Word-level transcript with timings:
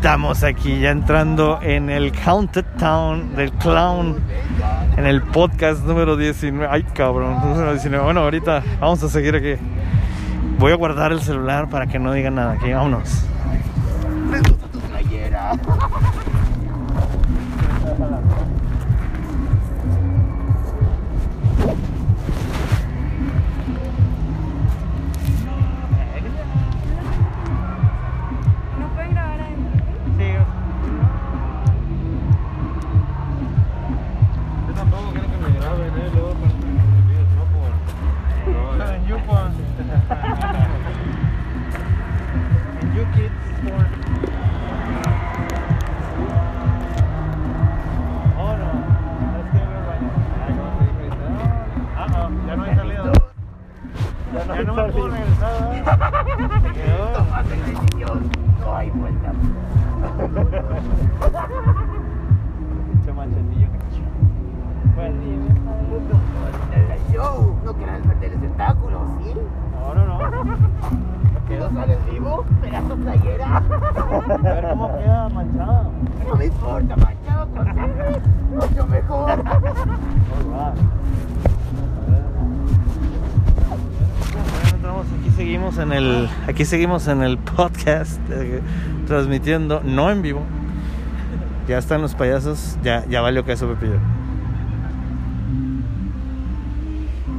estamos 0.00 0.44
aquí 0.44 0.80
ya 0.80 0.92
entrando 0.92 1.58
en 1.60 1.90
el 1.90 2.10
Counted 2.12 2.64
Town 2.78 3.36
del 3.36 3.52
Clown, 3.52 4.16
en 4.96 5.04
el 5.04 5.20
podcast 5.20 5.84
número 5.84 6.16
19. 6.16 6.66
Ay, 6.70 6.84
cabrón, 6.84 7.38
número 7.46 7.72
19. 7.72 8.02
Bueno, 8.04 8.20
ahorita 8.20 8.62
vamos 8.80 9.02
a 9.02 9.10
seguir 9.10 9.36
aquí. 9.36 9.62
Voy 10.58 10.72
a 10.72 10.76
guardar 10.76 11.12
el 11.12 11.20
celular 11.20 11.68
para 11.68 11.86
que 11.86 11.98
no 11.98 12.14
diga 12.14 12.30
nada. 12.30 12.52
Aquí, 12.52 12.72
vámonos. 12.72 13.26
Tu 14.72 14.80
playera. 14.88 15.52
Yo, 67.12 67.56
no 67.64 67.72
quieras 67.74 68.00
perder 68.06 68.24
el 68.24 68.32
espectáculo, 68.34 69.00
¿sí? 69.22 69.34
no, 69.72 69.94
no, 69.94 70.06
no. 70.06 70.44
¿No 71.58 71.70
sales 71.80 71.98
vivo? 72.10 72.44
Tu 72.88 72.96
playera. 72.96 73.56
A 73.56 74.36
ver 74.38 74.68
cómo 74.70 74.96
queda 74.96 75.28
manchado. 75.28 75.90
No 76.28 76.36
me 76.36 76.46
importa, 76.46 76.96
manchado 76.96 77.48
con 77.48 77.66
sangre. 77.66 78.20
Mucho 78.52 78.86
mejor. 78.86 79.42
Aquí 85.20 85.30
seguimos 85.36 85.78
en 85.78 85.92
el 85.92 86.28
aquí 86.46 86.64
seguimos 86.64 87.08
en 87.08 87.22
el 87.22 87.38
podcast 87.38 88.20
eh, 88.30 88.60
transmitiendo 89.06 89.80
no 89.84 90.10
en 90.10 90.22
vivo 90.22 90.42
ya 91.70 91.78
están 91.78 92.02
los 92.02 92.16
payasos 92.16 92.76
ya 92.82 93.04
ya 93.08 93.20
valió 93.20 93.44
que 93.44 93.52
eso 93.52 93.68
Pepillo 93.68 93.98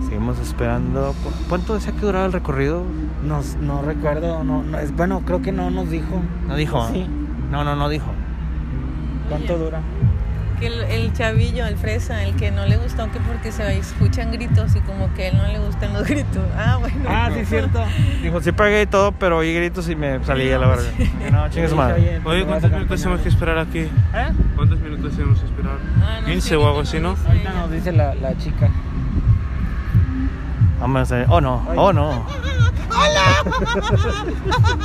seguimos 0.05 0.39
esperando 0.39 1.13
¿Cu- 1.23 1.31
¿cuánto 1.49 1.73
decía 1.73 1.91
que 1.93 2.05
duraba 2.05 2.25
el 2.25 2.31
recorrido? 2.33 2.83
No, 3.27 3.41
no 3.61 3.81
recuerdo, 3.81 4.43
no, 4.43 4.63
no, 4.63 4.79
es, 4.79 4.95
bueno, 4.95 5.21
creo 5.25 5.41
que 5.41 5.51
no 5.51 5.69
nos 5.69 5.89
dijo. 5.89 6.21
no 6.47 6.55
dijo 6.55 6.87
Sí. 6.93 7.05
no 7.51 7.63
no 7.65 7.75
no 7.75 7.89
dijo 7.89 8.07
¿Cuánto 9.29 9.57
dura? 9.57 9.79
Que 10.61 10.67
el, 10.67 10.81
el 10.83 11.13
chavillo, 11.13 11.65
el 11.65 11.75
fresa, 11.75 12.23
el 12.23 12.35
que 12.35 12.51
no 12.51 12.65
le 12.67 12.77
gustó 12.77 13.11
que 13.11 13.19
porque 13.19 13.51
se 13.51 13.77
escuchan 13.77 14.31
gritos 14.31 14.75
y 14.75 14.79
como 14.81 15.11
que 15.15 15.23
a 15.23 15.27
él 15.29 15.37
no 15.37 15.47
le 15.47 15.57
gustan 15.59 15.91
los 15.93 16.07
gritos. 16.07 16.43
Ah, 16.55 16.77
bueno. 16.79 16.95
Ah, 17.07 17.29
sí, 17.33 17.43
cierto. 17.45 17.83
dijo 18.21 18.39
sí 18.41 18.51
pagué 18.51 18.83
y 18.83 18.85
todo 18.85 19.11
pero 19.13 19.37
oí 19.39 19.53
gritos 19.53 19.89
y 19.89 19.95
me 19.95 20.23
salí 20.23 20.51
a 20.51 20.59
la 20.59 20.67
verga 20.67 20.83
no 21.31 21.49
chingue 21.49 21.67
su 21.69 21.75
madre 21.75 22.21
Oye, 22.23 22.45
¿cuántos 22.45 22.69
minutos 22.71 23.01
tenemos 23.01 23.21
que 23.21 23.29
esperar 23.29 23.57
aquí? 23.57 23.79
¿Eh? 23.79 23.89
¿Cuántos 24.55 24.79
minutos 24.79 25.13
tenemos 25.13 25.39
que 25.39 25.45
esperar? 25.45 25.77
Ah, 26.03 26.19
no 26.21 26.27
15 26.27 26.47
sé, 26.47 26.55
o 26.55 26.67
algo 26.67 26.77
no 26.77 26.81
así, 26.81 26.99
¿no? 26.99 27.15
Ahorita 27.27 27.53
nos 27.53 27.71
dice 27.71 27.91
la, 27.91 28.13
la 28.15 28.37
chica. 28.37 28.69
Vamos 30.79 31.11
a 31.11 31.15
ver. 31.15 31.25
Oh 31.29 31.41
no, 31.41 31.65
oh 31.75 31.93
no. 31.93 32.25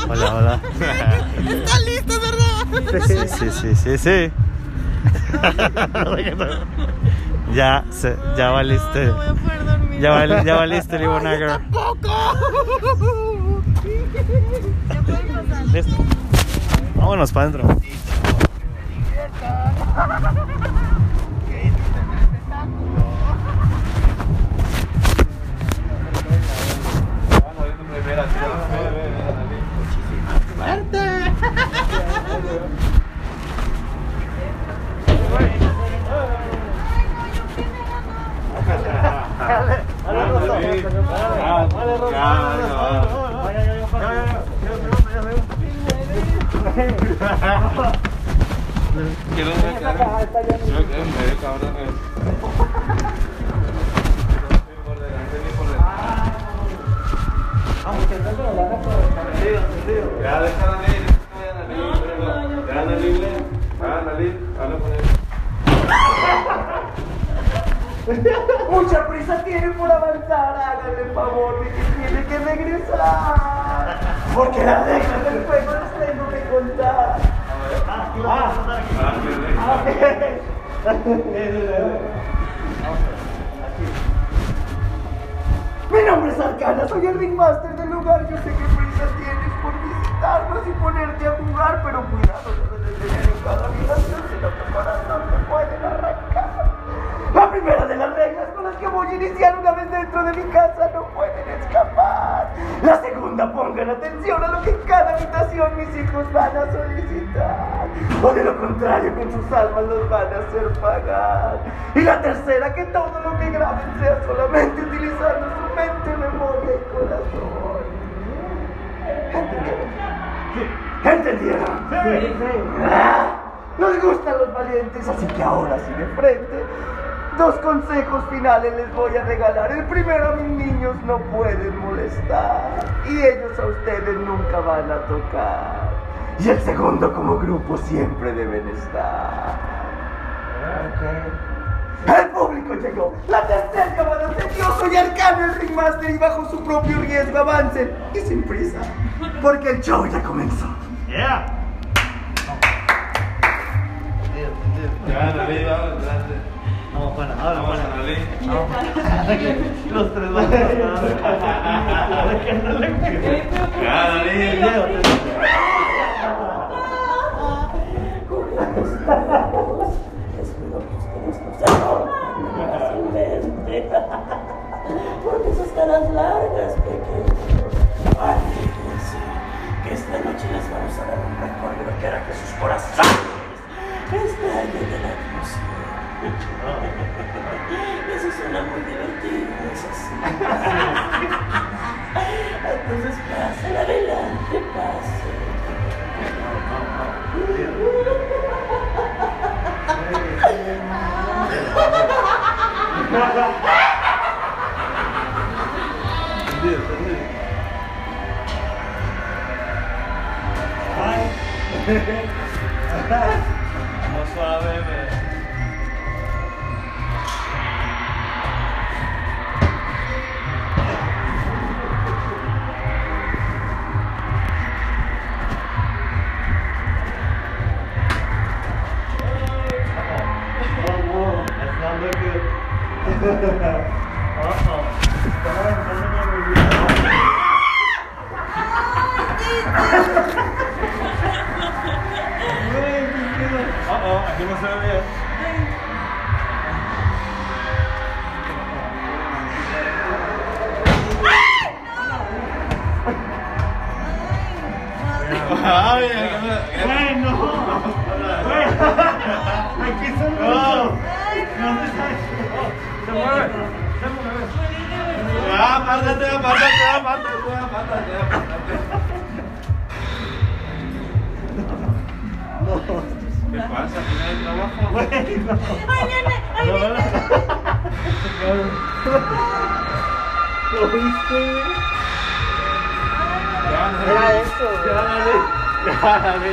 Hola, 0.08 0.32
hola. 0.34 0.60
¿Estás 1.50 1.84
listo, 1.84 2.14
verdad? 2.20 3.06
Sí, 3.06 3.16
sí, 3.28 3.50
sí, 3.50 3.74
sí, 3.74 3.98
sí. 3.98 4.32
ya, 7.54 7.84
se, 7.90 8.16
ya 8.36 8.50
valiste. 8.50 9.06
No, 9.06 9.12
no 9.12 9.16
voy 9.16 9.26
a 9.26 9.34
poder 9.34 9.64
dormir. 9.64 10.00
Ya, 10.00 10.10
val- 10.10 10.44
ya 10.44 10.54
valiste, 10.56 10.98
Libonager. 10.98 11.60
Ya 14.88 15.02
pueden 15.02 15.28
pasar. 15.28 15.66
Listo. 15.72 15.94
Vámonos 16.94 17.32
para 17.32 17.48
adentro. 17.48 17.76
Quiero 49.34 49.50
medio 49.54 51.36
cabrón. 51.40 51.74
Ya, 60.22 60.34
déjala. 60.40 60.76
Ya, 62.66 62.80
anda 62.82 62.94
libre. 62.96 63.28
Ah, 63.80 63.98
anda 64.00 64.12
libre. 64.14 64.38
Habla 64.58 64.76
con 64.78 64.90
él. 68.16 68.46
Mucha 68.76 69.06
prisa 69.06 69.42
tiene 69.42 69.70
por 69.70 69.90
avanzar, 69.90 70.54
háganle 70.54 71.00
el 71.08 71.12
favor 71.14 71.64
de 71.64 71.70
que 71.70 71.82
tiene 71.96 72.26
que 72.26 72.38
regresar. 72.40 73.96
Porque 74.34 74.62
las 74.62 74.84
reglas 74.84 75.24
del 75.24 75.46
juego 75.46 75.72
las 75.72 75.92
tengo 75.92 76.28
que 76.28 76.40
contar. 76.50 77.16
Ah, 77.88 79.82
qué 79.82 80.40
Mi 85.90 86.02
nombre 86.02 86.32
es 86.32 86.38
Arcana, 86.38 86.86
soy 86.86 87.06
el 87.06 87.18
ringmaster 87.18 87.76
del 87.76 87.88
lugar. 87.88 88.28
Yo 88.28 88.36
sé 88.36 88.44
que 88.44 88.50
prisa 88.52 89.06
tienes 89.16 89.52
por 89.62 89.72
visitarnos 89.80 90.66
y 90.66 90.70
ponerte 90.72 91.26
a 91.26 91.30
jugar, 91.30 91.82
pero 91.82 92.04
cuidado, 92.10 92.50
no 92.70 92.76
debes 92.84 92.98
tener 92.98 93.24
en 93.24 93.40
cada 93.42 93.64
habitación, 93.68 94.20
sino 94.28 94.48
que 94.50 94.72
corazón 94.74 95.22
te 95.30 95.36
pueden 95.50 95.82
arrancar. 95.82 96.05
Que 98.86 98.92
voy 98.94 99.06
a 99.08 99.14
iniciar 99.14 99.58
una 99.58 99.72
vez 99.72 99.90
dentro 99.90 100.22
de 100.24 100.32
mi 100.32 100.42
casa 100.52 100.90
no 100.94 101.04
pueden 101.08 101.48
escapar. 101.60 102.50
La 102.82 103.00
segunda, 103.00 103.52
pongan 103.52 103.90
atención 103.90 104.42
a 104.44 104.48
lo 104.48 104.62
que 104.62 104.70
en 104.70 104.80
cada 104.86 105.14
habitación 105.16 105.76
mis 105.76 105.96
hijos 105.96 106.32
van 106.32 106.56
a 106.56 106.72
solicitar. 106.72 107.86
O 108.22 108.32
de 108.32 108.44
lo 108.44 108.56
contrario, 108.58 109.14
con 109.14 109.32
sus 109.32 109.52
almas 109.52 109.84
los 109.84 110.08
van 110.08 110.26
a 110.32 110.38
hacer 110.38 110.80
pagar. 110.80 111.58
Y 111.94 112.00
la 112.02 112.20
tercera, 112.22 112.74
que 112.74 112.84
todo 112.86 113.20
lo 113.24 113.38
que 113.38 113.50
graben 113.50 113.98
sea 114.00 114.20
solamente 114.26 114.80
utilizando 114.82 115.46
su 115.56 115.74
mente, 115.74 116.16
memoria 116.16 116.74
y 116.74 116.94
corazón. 116.94 117.86
¿Entendieron? 121.04 121.92
¿Entendieron? 121.92 122.84
Ah, 122.90 123.36
Nos 123.78 124.00
gustan 124.00 124.38
los 124.38 124.52
valientes, 124.54 125.08
así 125.08 125.26
que 125.26 125.42
ahora 125.42 125.78
sí 125.78 125.92
de 125.92 126.06
frente. 126.16 126.64
Dos 127.38 127.54
consejos 127.56 128.24
finales 128.30 128.72
les 128.76 128.94
voy 128.94 129.14
a 129.14 129.22
regalar. 129.24 129.70
El 129.70 129.84
primero 129.84 130.28
a 130.28 130.36
mis 130.36 130.66
niños 130.66 130.96
no 131.04 131.18
pueden 131.18 131.78
molestar 131.80 132.82
y 133.06 133.18
ellos 133.18 133.58
a 133.58 133.66
ustedes 133.66 134.18
nunca 134.20 134.60
van 134.60 134.90
a 134.90 134.96
tocar. 135.02 135.90
Y 136.38 136.48
el 136.48 136.60
segundo 136.62 137.12
como 137.12 137.38
grupo 137.38 137.76
siempre 137.76 138.32
deben 138.32 138.66
estar. 138.70 139.54
El 142.06 142.30
público 142.30 142.74
llegó. 142.74 143.14
La 143.28 143.46
tercera 143.46 143.96
llamada 143.96 144.34
se 144.38 144.54
dio. 144.54 144.64
Soy 144.78 144.96
Arcano, 144.96 145.44
el 145.44 145.54
Ringmaster, 145.56 146.10
y 146.10 146.18
bajo 146.18 146.48
su 146.48 146.64
propio 146.64 147.00
riesgo 147.00 147.38
avancen. 147.38 147.90
Y 148.14 148.20
sin 148.20 148.42
prisa. 148.44 148.78
Porque 149.42 149.70
el 149.70 149.82
show 149.82 150.06
ya 150.06 150.22
comenzó. 150.22 150.66
Yeah. 151.08 151.46
Ya, 155.06 155.32
dale, 155.32 155.64
va, 155.64 155.76
adelante. 155.76 156.55
No, 156.98 157.10
para, 157.14 157.34
ahora, 157.34 157.60
Vamos 157.60 158.70
para. 158.70 159.34
Los 159.92 160.14
tres 160.14 160.32
van 160.32 160.44
a 160.44 160.56
Porque 175.24 175.50
esas 175.50 175.68
caras 175.68 176.10
largas, 176.10 176.72
pequeños. 176.74 177.30
Ay, 178.18 178.38
que 179.84 179.94
esta 179.94 180.18
noche 180.18 180.46
les 180.50 180.70
vamos 180.70 180.98
a 180.98 181.04
dar 181.04 181.18
un 181.18 181.36
recorrido 181.40 181.90
que 182.00 182.06
hará 182.06 182.24
que 182.26 182.32
sus 182.32 182.50
corazones 182.58 183.36
estallen 184.12 184.90
de 184.90 184.98
la 185.00 185.35
Eso 188.16 188.28
suena 188.36 188.62
muy 188.62 188.80
divertido, 188.80 189.46
¿no 189.62 189.70
es 189.72 189.84
así? 189.84 190.14
Entonces 192.72 193.14
pasen 193.30 193.76
adelante, 193.76 194.56
pasen. 194.74 195.36
Vamos 203.12 203.56
Aquí. 259.86 260.08
No. 260.40 260.96
Se 263.06 263.12
mueve. 263.12 263.44
Se 264.00 264.06
mueve. 264.14 264.42
Ya, 265.48 265.76
apártate, 265.76 266.26
apártate, 266.26 266.84
apártate, 266.96 267.52
apártate, 267.56 268.12
apártate. 268.16 268.76
¿Qué 273.52 273.58
pasa? 273.58 273.98
¿Aquí 274.00 274.14
no 274.18 274.42
trabajo? 274.42 274.80
No. 274.82 274.98
¡Ay, 274.98 276.02
viene! 276.06 276.34
¡Ay, 276.56 276.66
viene! 276.66 277.02
¿Lo 280.72 280.82
viste? 280.88 281.40
Ya, 283.70 283.82
no. 283.92 283.98
Era 284.10 284.26
eso, 284.40 284.66
Ya, 284.86 284.92
dale. 284.92 285.34
Ya, 285.86 285.94
dale. 285.94 285.94
¡Ay, 285.94 285.94
viene, 285.96 286.04
viene! 286.04 286.04
Ya, 286.06 286.12
dale. 286.18 286.52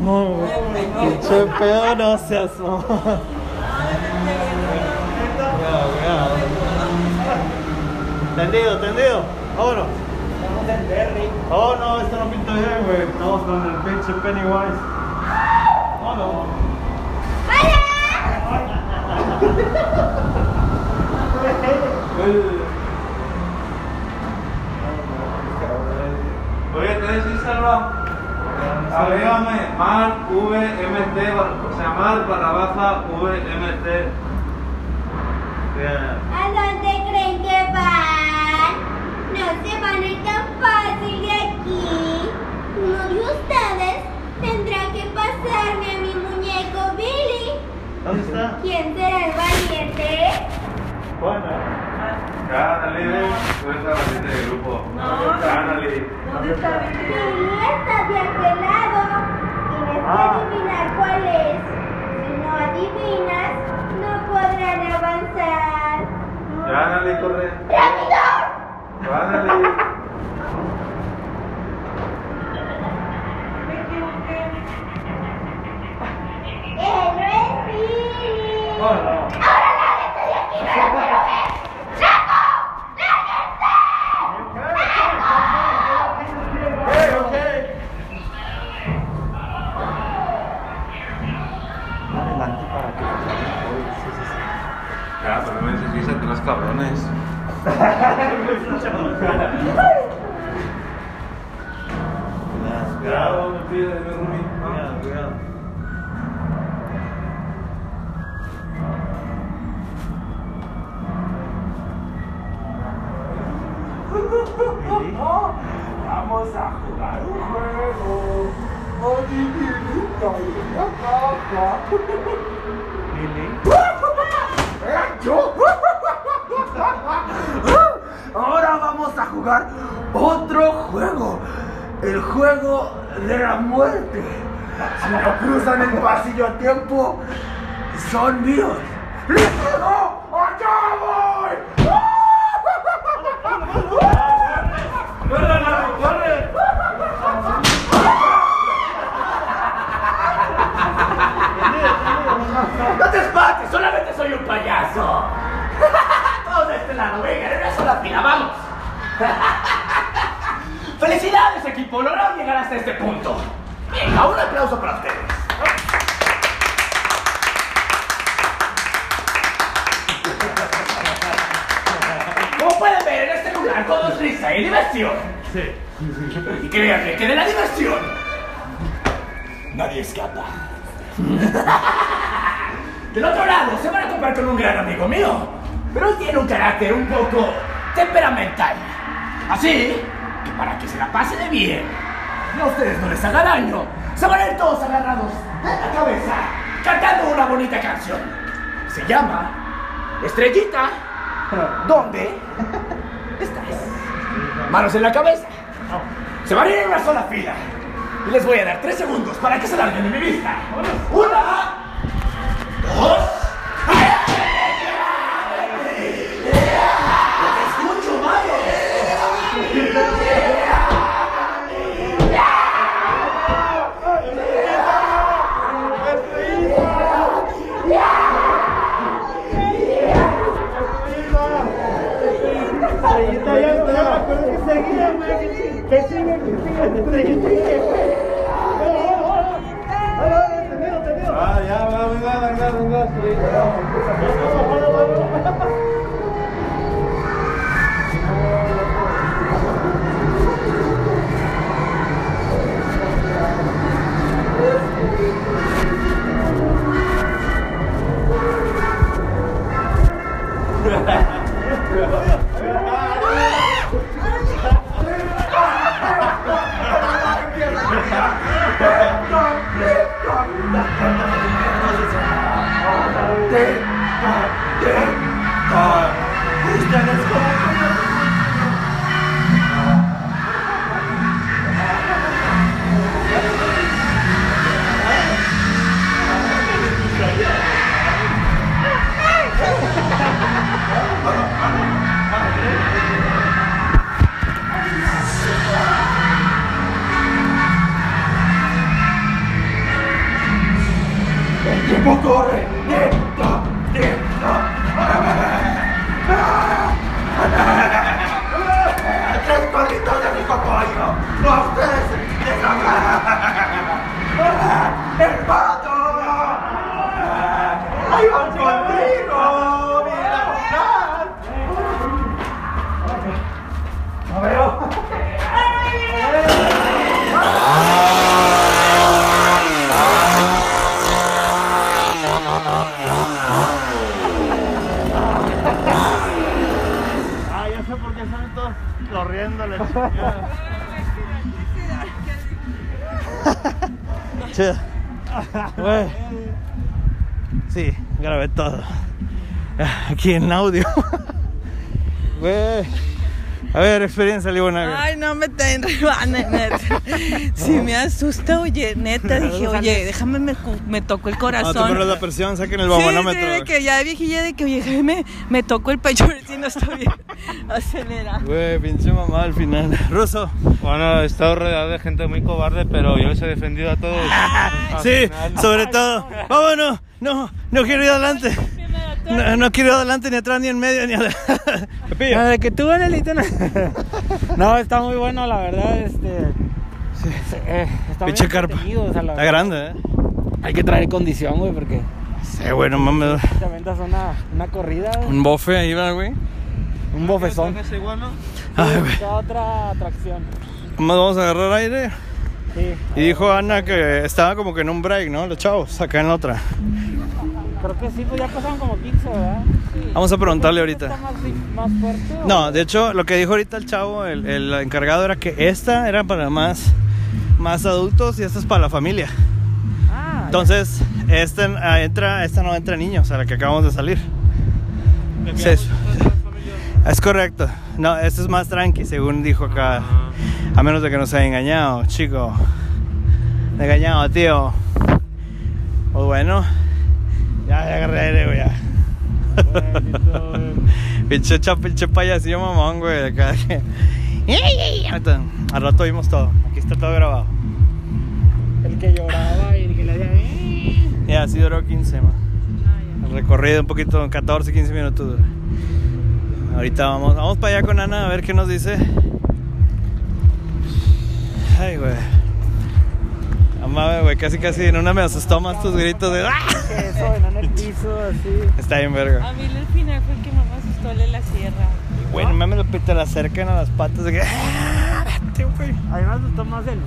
no 0.00 0.02
seas 0.02 0.02
mamón, 0.02 0.34
güey. 0.34 0.50
Pinche 1.10 1.46
pedo, 1.58 1.96
no 1.96 2.18
seas 2.18 2.58
mamón. 2.58 2.82
Cuidado, 5.56 5.88
cuidado. 5.92 6.36
Tendido, 8.36 8.78
tendido. 8.78 9.22
Vámonos. 9.56 9.86
Estamos 10.40 10.68
en 10.68 10.88
Berry. 10.88 11.30
Oh, 11.50 11.76
no, 11.78 12.00
esto 12.00 12.16
no 12.16 12.30
pinta 12.30 12.52
bien, 12.52 12.84
güey. 12.86 13.02
Estamos 13.02 13.42
con 13.42 13.62
el 13.64 13.76
pinche 13.76 14.12
Pennywise. 14.20 14.80
Vámonos. 16.02 16.46
Oye, 26.76 26.94
te 26.94 27.06
decís, 27.12 27.40
Salva. 27.42 28.06
Agrégame 28.96 29.76
Mar 29.76 30.12
VMT, 31.16 31.34
bar- 31.36 31.54
o 31.72 31.76
sea, 31.76 31.88
Mar 31.90 32.26
barra 32.28 32.52
baja 32.52 33.04
VMT. 33.10 33.86
¿A 36.32 36.48
dónde 36.48 36.92
creen 37.10 37.42
que 37.42 37.58
van? 37.72 38.72
No 39.32 39.46
se 39.62 39.80
van 39.80 40.02
a 40.02 40.06
ir 40.06 40.18
tan 40.24 40.44
fácil 40.60 41.22
de 41.22 41.32
aquí. 41.32 42.30
Uno 42.82 43.02
de 43.08 43.20
ustedes 43.20 43.96
tendrá 44.40 44.80
que 44.92 45.02
pasarme 45.14 45.86
a 45.90 45.98
mi 46.00 46.12
muñeco 46.14 46.80
Billy. 46.96 47.52
¿Dónde 48.04 48.22
está? 48.22 48.58
¿Quién 48.62 48.94
será 48.94 49.18
el 49.26 49.32
valiente? 49.36 50.10
Juana. 51.20 51.52
Gánale, 52.50 53.02
tú 53.62 53.70
eres 53.70 53.84
la 53.84 53.90
valiente 53.90 54.28
del 54.28 54.46
grupo. 54.50 54.82
No. 54.96 55.02
¿Dónde 55.06 56.52
está 56.54 56.72
Billy? 56.78 56.98
Billy 57.08 57.58
está 57.74 57.96
de 58.08 58.18
aquel 58.18 58.60
lado. 58.60 58.85
Adivinar 60.08 60.96
cuál 60.96 61.26
es. 61.26 61.56
Si 62.22 62.30
no 62.38 62.50
adivinas, 62.54 63.50
no 64.00 64.10
podrán 64.28 64.80
avanzar. 64.92 65.98
Gánale, 66.68 67.20
corre. 67.20 67.46
¡Rápido! 67.68 68.22
Gánale. 69.02 69.52
Me 73.66 73.74
equivoqué. 73.82 74.38
¡Él 76.78 77.08
no 77.16 77.24
es 77.26 77.50
Billy! 77.66 78.78
Oh, 78.80 78.94
no. 78.94 79.25
Si 135.06 135.12
me 135.12 135.22
cruzan 135.38 135.82
el 135.82 135.98
pasillo 135.98 136.46
a 136.48 136.58
tiempo, 136.58 137.20
son 138.10 138.44
míos. 138.44 138.76
¡Listo! 139.28 140.22
¡Allá 140.32 140.74
voy! 141.00 141.56
¡Corre, 145.28 145.60
Larry, 145.60 145.92
corre! 146.02 146.50
¡No 152.98 153.10
te 153.10 153.18
espantes! 153.18 153.70
¡Solamente 153.70 154.12
soy 154.16 154.32
un 154.32 154.44
payaso! 154.44 155.24
Todos 156.44 156.68
de 156.68 156.76
este 156.78 156.94
lado, 156.94 157.22
venga, 157.22 157.52
en 157.52 157.58
una 157.58 157.76
sola 157.76 157.94
fila, 158.02 158.20
vamos. 158.22 158.52
¡Felicidades, 160.98 161.64
equipo! 161.64 162.02
Lograron 162.02 162.38
llegar 162.38 162.56
hasta 162.56 162.74
este 162.74 162.94
punto. 162.94 163.36
Venga, 163.96 164.26
un 164.28 164.38
aplauso 164.38 164.78
para 164.78 164.96
ustedes. 164.96 165.14
Como 172.58 172.78
pueden 172.78 173.04
ver, 173.06 173.28
en 173.30 173.36
este 173.36 173.52
lugar 173.54 173.86
todo 173.86 174.08
es 174.08 174.18
risa 174.18 174.54
y 174.54 174.64
diversión. 174.64 175.12
Sí. 175.52 175.72
Y 176.62 176.68
créanme 176.68 177.16
que 177.16 177.26
de 177.26 177.36
la 177.36 177.46
diversión 177.46 177.98
nadie 179.74 180.02
escapa. 180.02 180.44
Del 183.14 183.24
otro 183.24 183.46
lado 183.46 183.78
se 183.80 183.88
van 183.88 184.04
a 184.04 184.08
comprar 184.10 184.34
con 184.34 184.46
un 184.50 184.56
gran 184.56 184.76
amigo 184.76 185.08
mío, 185.08 185.48
pero 185.94 186.10
él 186.10 186.18
tiene 186.18 186.38
un 186.38 186.46
carácter 186.46 186.92
un 186.92 187.06
poco 187.06 187.48
temperamental. 187.94 188.76
Así 189.48 189.68
que 190.44 190.50
para 190.58 190.78
que 190.78 190.86
se 190.86 190.98
la 190.98 191.10
pase 191.10 191.34
de 191.38 191.48
bien 191.48 192.05
a 192.64 192.66
ustedes 192.66 192.98
no 193.00 193.08
les 193.08 193.24
haga 193.24 193.42
daño, 193.42 193.84
se 194.14 194.26
van 194.26 194.40
a 194.40 194.46
ir 194.48 194.56
todos 194.56 194.82
agarrados 194.82 195.32
de 195.62 195.68
la 195.68 195.92
cabeza 195.92 196.34
cantando 196.86 197.34
una 197.34 197.46
bonita 197.46 197.80
canción. 197.80 198.20
Se 198.88 199.04
llama 199.06 199.50
Estrellita. 200.24 200.90
¿Dónde 201.88 202.38
estás? 203.40 204.70
Manos 204.70 204.94
en 204.94 205.02
la 205.02 205.12
cabeza. 205.12 205.46
Se 206.44 206.54
van 206.54 206.66
a 206.66 206.70
ir 206.70 206.78
en 206.78 206.88
una 206.88 207.04
sola 207.04 207.22
fila. 207.24 207.54
Y 208.26 208.30
les 208.30 208.44
voy 208.44 208.58
a 208.58 208.64
dar 208.64 208.80
tres 208.80 208.96
segundos 208.96 209.36
para 209.38 209.58
que 209.58 209.66
se 209.66 209.76
larguen 209.76 210.04
de 210.04 210.18
mi 210.18 210.26
vista. 210.30 210.56
Una, 211.12 211.55
Sí, 347.68 347.92
grabé 348.20 348.48
todo. 348.48 348.82
Aquí 350.10 350.32
en 350.34 350.50
audio. 350.52 350.84
Güey. 352.40 352.84
A 353.74 353.80
ver, 353.80 354.00
experiencia, 354.02 354.50
Libona. 354.52 355.02
Ay, 355.02 355.16
no 355.18 355.34
me 355.34 355.48
ten 355.50 355.82
rebane, 355.82 356.46
neta. 356.48 356.78
Sí, 357.54 357.72
me 357.72 357.94
asusta, 357.94 358.60
oye, 358.60 358.94
neta. 358.96 359.38
Dije, 359.38 359.68
oye, 359.68 360.04
déjame, 360.06 360.38
me, 360.38 361.02
tocó 361.02 361.28
el 361.28 361.34
No 361.34 361.40
corazón. 361.40 361.74
te 361.74 361.80
pones 361.80 362.06
la 362.06 362.18
presión, 362.18 362.56
saquen 362.56 362.80
el 362.80 362.86
Sí, 362.88 362.92
sí, 362.96 362.98
bamonómetro. 363.04 363.52
de 363.52 363.64
que 363.64 363.82
ya 363.82 363.98
de 363.98 364.04
viejilla, 364.04 364.42
de 364.42 364.54
que, 364.54 364.64
oye, 364.64 365.24
me 365.50 365.62
tocó 365.62 365.90
el 365.90 365.98
pecho, 365.98 366.24
a 366.24 366.28
ver 366.28 366.44
si 366.46 366.56
no 366.56 366.68
estoy 366.68 366.96
bien. 366.96 367.12
Acelera. 367.68 368.38
Güey, 368.44 368.78
pinche 368.78 369.12
mamá 369.12 369.42
al 369.42 369.52
final. 369.52 369.98
Ruso. 370.10 370.50
Bueno, 370.80 371.20
he 371.20 371.26
estado 371.26 371.56
rodeado 371.56 371.90
de 371.90 371.98
gente 371.98 372.26
muy 372.28 372.42
cobarde, 372.42 372.86
pero 372.86 373.18
yo 373.18 373.28
les 373.28 373.42
he 373.42 373.46
defendido 373.46 373.90
a 373.90 373.96
todos. 373.96 374.16
Sí, 375.02 375.28
final- 375.28 375.58
sobre 375.60 375.86
todo. 375.88 376.26
Vámonos. 376.48 377.00
No, 377.20 377.50
no 377.70 377.82
quiero 377.84 378.04
ir 378.04 378.10
adelante. 378.10 378.54
No, 379.28 379.56
no 379.56 379.72
quiero 379.72 379.90
ir 379.90 379.94
adelante, 379.96 380.30
ni 380.30 380.36
atrás, 380.36 380.60
ni 380.60 380.68
en 380.68 380.78
medio, 380.78 381.06
ni 381.06 381.14
adelante. 381.14 381.88
Nada, 382.34 382.58
que 382.58 382.70
tú, 382.70 382.90
Anelito, 382.90 383.34
no. 383.34 383.42
No, 384.56 384.76
está 384.78 385.00
muy 385.02 385.16
bueno, 385.16 385.46
la 385.46 385.56
verdad, 385.58 385.98
este... 385.98 386.52
eh, 387.66 387.88
está 388.10 388.24
muy 388.24 388.32
Pinche 388.32 388.48
carpa. 388.48 388.72
entretenido, 388.74 389.04
o 389.04 389.12
sea, 389.12 389.22
la 389.22 389.32
Está 389.32 389.42
verdad. 389.42 389.52
grande, 389.68 389.86
¿eh? 389.86 389.94
Hay 390.62 390.72
que 390.74 390.84
traer 390.84 391.08
condición, 391.08 391.58
güey, 391.58 391.72
porque 391.72 392.00
Sí, 392.42 392.70
güey, 392.70 392.88
no 392.90 392.98
mames. 392.98 393.40
te 393.58 393.64
aventas 393.64 393.98
una, 393.98 394.34
una 394.54 394.66
corrida, 394.68 395.10
güey, 395.16 395.28
Un 395.28 395.42
bofe 395.42 395.76
ahí, 395.76 395.92
va, 395.94 396.12
güey. 396.12 396.32
un 397.16 397.26
bofezón. 397.26 397.76
¿Es 397.78 397.90
igual, 397.92 398.20
no? 398.20 398.30
Ay, 398.76 399.00
güey. 399.00 399.12
Otra 399.28 399.90
atracción. 399.90 400.42
Más 400.98 401.16
vamos 401.16 401.36
a 401.38 401.42
agarrar 401.42 401.72
aire. 401.72 402.10
Sí. 402.76 402.94
Y 403.20 403.20
dijo 403.28 403.50
Ana 403.50 403.82
que 403.84 404.24
estaba 404.24 404.54
como 404.54 404.74
que 404.74 404.82
en 404.82 404.90
un 404.90 405.00
break, 405.02 405.30
¿no? 405.30 405.46
Los 405.46 405.58
chavos, 405.58 406.00
acá 406.00 406.20
en 406.20 406.28
la 406.28 406.34
otra. 406.34 406.60
Creo 407.82 407.98
que 407.98 408.10
sí, 408.10 408.24
pues 408.28 408.40
ya 408.40 408.48
pasaron 408.48 408.78
como 408.78 408.96
15, 408.98 409.28
¿verdad? 409.28 409.62
Vamos 410.12 410.32
a 410.32 410.36
preguntarle 410.38 410.80
ahorita. 410.80 411.06
¿Está 411.06 411.16
más, 411.18 411.32
más 411.74 412.00
fuerte? 412.00 412.34
o- 412.42 412.46
No, 412.48 412.72
de 412.72 412.80
hecho, 412.82 413.12
lo 413.14 413.24
que 413.24 413.36
dijo 413.36 413.52
ahorita 413.52 413.76
el 413.76 413.86
chavo, 413.86 414.24
el, 414.26 414.44
el 414.46 414.72
encargado, 414.74 415.24
era 415.24 415.36
que 415.36 415.54
esta 415.68 416.08
era 416.08 416.24
para 416.24 416.50
más, 416.50 416.92
más 417.58 417.86
adultos 417.86 418.38
y 418.38 418.42
esta 418.42 418.58
es 418.58 418.66
para 418.66 418.82
la 418.82 418.90
familia. 418.90 419.28
Ah, 420.10 420.42
Entonces, 420.46 421.00
esta 421.28 421.68
ah, 421.80 422.00
entra, 422.02 422.44
esta 422.44 422.62
no 422.62 422.74
entra 422.74 422.96
niños, 422.96 423.30
a 423.30 423.38
la 423.38 423.46
que 423.46 423.54
acabamos 423.54 423.84
de 423.84 423.90
salir. 423.92 424.18
Sí, 425.56 425.70
es, 427.10 427.20
correcto. 427.20 427.68
No, 427.98 428.16
esto 428.18 428.42
es 428.42 428.48
más 428.48 428.68
tranqui, 428.68 429.04
según 429.04 429.42
dijo 429.42 429.64
acá. 429.66 430.02
A 430.74 430.82
menos 430.82 431.02
de 431.02 431.10
que 431.10 431.18
nos 431.18 431.32
haya 431.34 431.46
engañado, 431.46 432.04
chico. 432.06 432.52
Engañado, 433.78 434.28
tío. 434.30 434.72
Pues 436.12 436.24
bueno, 436.24 436.64
ya, 437.68 437.84
ya 437.88 437.96
agarré 437.96 438.20
aire, 438.20 438.44
güey, 438.46 438.58
ya. 438.58 438.72
Pinche, 441.28 441.58
cha- 441.60 441.76
pinche 441.76 442.08
payasillo 442.08 442.60
mamón, 442.60 443.00
güey. 443.00 443.24
Acá 443.24 443.52
que. 443.66 443.80
Al 445.72 445.82
rato 445.82 446.04
vimos 446.04 446.28
todo. 446.28 446.50
Aquí 446.70 446.78
está 446.78 446.94
todo 446.96 447.12
grabado. 447.14 447.46
El 448.84 448.98
que 448.98 449.12
lloraba 449.14 449.76
y 449.76 449.84
el 449.84 449.96
que 449.96 450.04
le 450.04 450.18
decía. 450.18 450.32
"Eh". 450.34 451.10
Ya, 451.28 451.42
así 451.42 451.58
duró 451.58 451.84
15, 451.84 452.20
man. 452.20 452.32
Ah, 452.86 453.26
El 453.26 453.32
recorrido 453.32 453.80
un 453.80 453.86
poquito, 453.86 454.28
14, 454.30 454.72
15 454.72 454.92
minutos 454.92 455.26
dura. 455.32 455.42
Ahorita 456.76 457.06
vamos, 457.08 457.34
vamos 457.34 457.58
para 457.58 457.78
allá 457.78 457.86
con 457.86 457.98
Ana 458.00 458.26
a 458.26 458.28
ver 458.28 458.42
qué 458.42 458.52
nos 458.54 458.68
dice. 458.68 458.96
Ay, 461.80 461.96
güey. 461.96 462.12
Amame, 463.82 464.20
güey, 464.22 464.36
casi 464.36 464.58
casi 464.58 464.84
en 464.84 464.96
una 464.96 465.14
me 465.14 465.22
asustó 465.22 465.60
más 465.60 465.80
tus 465.82 465.96
gritos 465.96 466.32
de. 466.32 466.46
¡Ah! 466.46 466.52
Que 466.88 467.08
eso, 467.08 467.34
en 467.34 467.56
el 467.56 467.68
piso, 467.70 468.18
así. 468.30 468.70
Está 468.78 468.98
bien, 468.98 469.12
verga. 469.14 469.48
A 469.48 469.52
mí 469.52 469.62
el 469.64 469.86
final 469.94 470.20
fue 470.22 470.34
el 470.34 470.42
que 470.42 470.52
más 470.52 470.66
me 470.66 470.76
asustó 470.76 471.10
el 471.12 471.18
de 471.18 471.26
la 471.28 471.42
sierra. 471.42 471.86
Bueno, 472.32 472.52
mames, 472.54 472.78
lo- 472.78 472.84
te 472.84 473.14
la 473.14 473.22
acercan 473.22 473.68
a 473.68 473.74
las 473.76 473.88
patas 473.90 474.24
de 474.24 474.32
que. 474.32 474.42
¡Ah! 474.42 475.24
vete, 475.46 475.64
güey! 475.64 475.90
A 475.90 476.16
mí 476.18 476.26
me 476.26 476.34
asustó 476.34 476.64
más 476.64 476.84
el. 476.86 476.98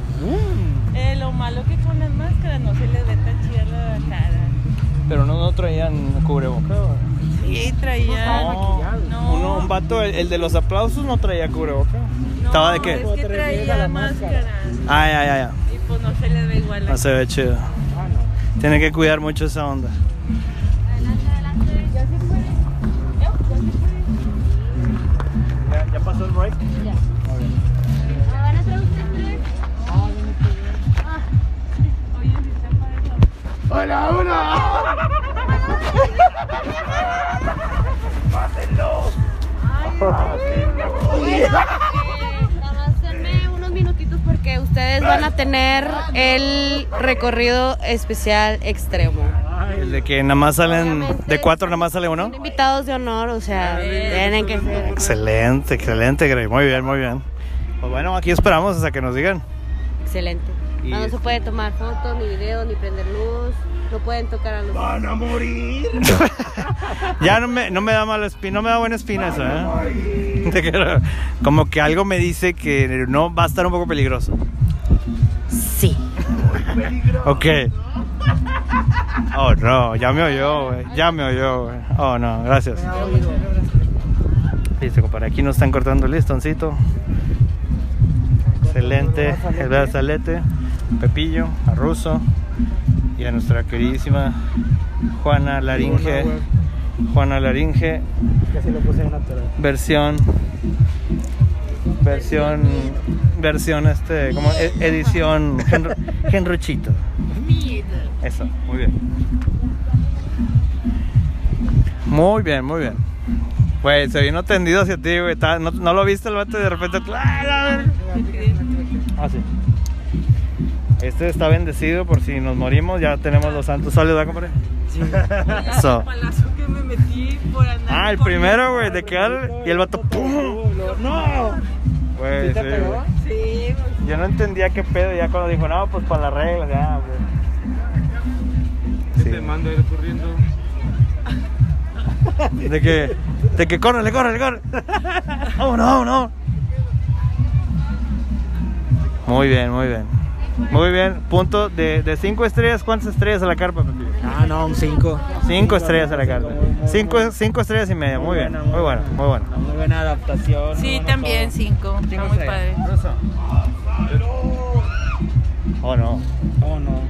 Eh, 0.95 1.15
lo 1.17 1.31
malo 1.31 1.63
que 1.65 1.75
con 1.77 1.99
las 1.99 2.09
máscaras 2.11 2.59
no 2.61 2.73
se 2.73 2.87
les 2.87 3.05
ve 3.07 3.15
tan 3.17 3.41
chida 3.43 3.65
la 3.65 3.97
cara. 4.09 4.48
Pero 5.09 5.25
no, 5.25 5.33
no 5.39 5.51
traían 5.53 6.11
cubrebocas. 6.23 6.77
Sí, 7.45 7.73
traía. 7.79 8.41
No, 8.43 8.79
No. 9.09 9.33
uno, 9.33 9.57
un 9.57 9.67
vato, 9.67 10.01
el, 10.03 10.13
el 10.15 10.29
de 10.29 10.37
los 10.37 10.53
aplausos 10.55 11.03
no 11.03 11.17
traía 11.17 11.47
cubrebocas. 11.49 11.93
No, 12.41 12.45
¿Estaba 12.47 12.73
de 12.73 12.79
qué? 12.79 12.93
Es 12.93 13.01
¿Cómo 13.01 13.15
que 13.15 13.25
a 13.25 13.27
traía 13.27 13.77
la 13.77 13.87
máscara. 13.87 14.43
Ay, 14.87 15.11
ay, 15.13 15.27
ay, 15.29 15.41
ay. 15.41 15.75
Y 15.75 15.79
pues 15.87 16.01
no 16.01 16.11
se 16.19 16.29
les 16.29 16.47
ve 16.47 16.57
igual. 16.57 16.85
No 16.85 16.97
se 16.97 17.11
ve 17.11 17.27
chido. 17.27 17.55
Ah. 17.57 18.07
Tiene 18.59 18.79
que 18.79 18.91
cuidar 18.91 19.19
mucho 19.19 19.45
esa 19.45 19.65
onda. 19.65 19.89
Adelante, 20.93 21.25
adelante. 21.31 21.87
Ya 21.93 22.01
se 22.01 22.25
puede. 22.25 22.41
Ya, 23.19 23.31
ya 23.31 23.55
se 23.55 23.77
puede. 23.79 24.01
¿Ya, 25.71 25.91
ya 25.91 25.99
pasó 26.05 26.25
el 26.25 26.31
break? 26.31 26.53
Ya. 26.85 26.93
¿Me 26.93 28.41
van 28.41 28.57
a 28.57 28.61
traer 28.63 28.79
ustedes 28.79 29.13
tres? 29.15 29.39
Ah. 29.87 31.19
Oye, 32.19 32.29
si 32.43 32.49
está 32.49 32.69
padre. 32.79 33.83
¡Hola, 33.83 34.09
hola! 34.11 34.58
Nada 42.59 42.73
más 42.73 43.01
denme 43.01 43.49
unos 43.49 43.71
minutitos 43.71 44.19
porque 44.25 44.59
ustedes 44.59 45.01
van 45.01 45.23
a 45.23 45.31
tener 45.31 45.87
el 46.13 46.87
recorrido 46.99 47.77
especial 47.83 48.59
extremo. 48.61 49.21
El 49.77 49.91
de 49.91 50.01
que 50.01 50.23
nada 50.23 50.35
más 50.35 50.55
salen, 50.55 51.03
Obviamente, 51.03 51.23
de 51.27 51.41
cuatro 51.41 51.67
nada 51.67 51.77
más 51.77 51.91
sale 51.91 52.07
uno. 52.07 52.23
Son 52.23 52.35
invitados 52.35 52.85
de 52.85 52.93
honor, 52.93 53.29
o 53.29 53.41
sea, 53.41 53.79
tienen 53.79 54.45
que 54.47 54.59
ser. 54.59 54.87
Excelente, 54.87 55.75
excelente, 55.75 56.27
Grey. 56.27 56.47
Muy 56.47 56.65
bien, 56.65 56.83
muy 56.83 56.97
bien. 56.97 57.21
Pues 57.79 57.91
bueno, 57.91 58.15
aquí 58.15 58.31
esperamos 58.31 58.75
hasta 58.77 58.91
que 58.91 59.01
nos 59.01 59.13
digan. 59.13 59.43
Excelente. 60.03 60.51
No, 60.83 60.99
no 60.99 61.09
se 61.09 61.19
puede 61.19 61.41
tomar 61.41 61.73
fotos, 61.73 62.17
ni 62.17 62.27
videos, 62.27 62.65
ni 62.65 62.75
prender 62.75 63.05
luz. 63.07 63.53
No 63.91 63.97
pueden 63.99 64.27
tocar 64.27 64.53
a 64.53 64.61
los. 64.61 64.73
¡Van 64.75 65.05
a 65.05 65.15
morir! 65.15 65.85
Ya 67.21 67.39
no 67.39 67.47
me, 67.47 67.69
no 67.71 67.81
me 67.81 67.91
da 67.91 68.05
mala 68.05 68.25
espina, 68.27 68.55
no 68.55 68.61
me 68.61 68.69
da 68.69 68.77
buena 68.77 68.95
espina 68.95 69.27
eso, 69.29 69.43
¿eh? 69.45 70.49
Te 70.51 70.61
quiero- 70.61 71.01
Como 71.43 71.65
que 71.69 71.81
algo 71.81 72.05
me 72.05 72.17
dice 72.17 72.53
que 72.53 73.05
no 73.07 73.33
va 73.33 73.43
a 73.43 73.45
estar 73.47 73.65
un 73.65 73.71
poco 73.71 73.87
peligroso. 73.87 74.37
Sí. 75.49 75.97
Ok. 77.25 77.45
Oh 79.37 79.53
no, 79.55 79.95
ya 79.95 80.11
me 80.13 80.23
oyó, 80.23 80.67
güey. 80.69 80.85
Ya 80.95 81.11
me 81.11 81.23
oyó, 81.23 81.65
güey. 81.65 81.77
Oh 81.97 82.17
no, 82.17 82.43
gracias. 82.43 82.79
Listo, 84.81 85.01
compadre. 85.01 85.27
Aquí 85.27 85.41
nos 85.43 85.55
están 85.57 85.71
cortando 85.71 86.05
el 86.05 86.13
listoncito. 86.13 86.73
Excelente. 88.63 89.35
El 89.57 89.69
brazalete. 89.69 90.41
Pepillo, 91.01 91.47
a 91.67 91.75
Russo. 91.75 92.21
Y 93.19 93.25
a 93.25 93.31
nuestra 93.31 93.63
queridísima 93.63 94.33
Juana 95.23 95.59
Laringe. 95.61 96.23
Juana 97.13 97.39
Laringe, 97.39 98.01
sí 98.63 98.71
lo 98.71 98.79
puse 98.79 99.01
en 99.03 99.11
versión. 99.57 100.15
Versión. 102.01 102.61
Versión, 103.41 103.87
este. 103.87 104.33
Como 104.33 104.49
e- 104.53 104.73
edición. 104.79 105.59
Genru- 105.59 105.95
Genruchito. 106.29 106.91
Eso, 108.23 108.45
muy 108.67 108.77
bien. 108.77 108.91
Muy 112.05 112.41
bien, 112.43 112.65
muy 112.65 112.81
bien. 112.81 112.93
Güey, 113.81 114.09
se 114.09 114.21
vino 114.21 114.43
tendido 114.43 114.81
hacia 114.81 114.97
ti, 114.97 115.19
güey. 115.19 115.35
No, 115.59 115.71
no 115.71 115.93
lo 115.93 116.03
viste 116.05 116.27
el 116.29 116.35
vato 116.35 116.57
y 116.59 116.61
de 116.63 116.69
repente. 116.69 116.99
¡Ah! 117.13 117.81
Ah, 119.17 119.29
sí. 119.29 119.37
Este 121.01 121.29
está 121.29 121.47
bendecido 121.47 122.05
por 122.05 122.19
si 122.21 122.39
nos 122.39 122.57
morimos. 122.57 122.99
Ya 122.99 123.17
tenemos 123.17 123.53
los 123.53 123.65
santos 123.65 123.93
sólidos, 123.93 124.25
¿verdad, 124.25 124.33
compadre? 124.33 125.69
Eso. 125.77 125.99
El 125.99 126.05
palazo 126.05 126.43
que 126.57 126.67
me 126.67 126.83
metí 126.83 127.39
por 127.53 127.67
andar. 127.67 127.87
Ah, 127.89 128.11
el 128.11 128.17
primero, 128.17 128.73
güey, 128.73 128.91
de 128.91 129.03
quedar. 129.03 129.49
Y 129.65 129.69
el 129.69 129.77
vato. 129.77 130.01
¡pum! 130.01 130.63
¡No! 131.01 131.51
Güey, 132.17 132.49
¿Sí 132.49 132.53
te 132.53 132.61
sí. 132.63 132.75
Sí, 133.27 133.75
Yo 134.07 134.17
no 134.17 134.25
entendía 134.25 134.69
qué 134.71 134.83
pedo. 134.83 135.13
Ya 135.15 135.29
cuando 135.29 135.49
dijo, 135.49 135.67
no, 135.69 135.87
pues 135.87 136.03
para 136.05 136.23
las 136.23 136.33
reglas, 136.33 136.69
ya, 136.69 136.99
güey. 137.05 137.19
Sí. 139.23 139.31
Te 139.31 139.41
mando 139.41 139.69
a 139.69 139.73
ir 139.73 139.83
corriendo. 139.85 140.25
De 142.51 142.81
que, 142.81 143.15
de 143.55 143.67
que 143.67 143.79
córrele, 143.79 144.11
córrele, 144.11 144.39
córrele. 144.39 144.61
Vámonos, 145.57 145.85
vámonos. 145.85 146.31
Muy 149.27 149.47
bien, 149.47 149.71
muy 149.71 149.87
bien. 149.87 150.18
Muy 150.71 150.91
bien. 150.91 151.21
Punto 151.29 151.69
de, 151.69 152.03
de 152.03 152.17
cinco 152.17 152.45
estrellas. 152.45 152.83
¿Cuántas 152.83 153.09
estrellas 153.13 153.41
a 153.41 153.45
la 153.47 153.55
carpa? 153.55 153.83
Ah, 154.23 154.45
no, 154.47 154.65
un 154.65 154.75
5. 154.75 155.19
Cinco 155.47 155.75
estrellas 155.75 156.11
a 156.11 156.17
la 156.17 156.27
carpa. 156.27 156.49
Cinco, 156.85 157.17
cinco 157.31 157.61
estrellas 157.61 157.89
y 157.89 157.95
media. 157.95 158.19
Muy 158.19 158.37
bien, 158.37 158.51
muy 158.51 158.81
bueno, 158.81 159.01
muy 159.15 159.27
bueno. 159.27 159.45
Muy 159.57 159.75
buena 159.77 160.01
adaptación. 160.01 160.77
sí, 160.77 161.01
también 161.05 161.49
todo. 161.49 161.57
cinco. 161.57 161.95
Está 162.01 162.09
Cinco 162.09 162.25
muy 162.27 162.37
padre. 162.37 162.75
Oh, 165.81 165.95
no. 165.95 166.19
Oh, 166.61 166.79
no. 166.79 167.01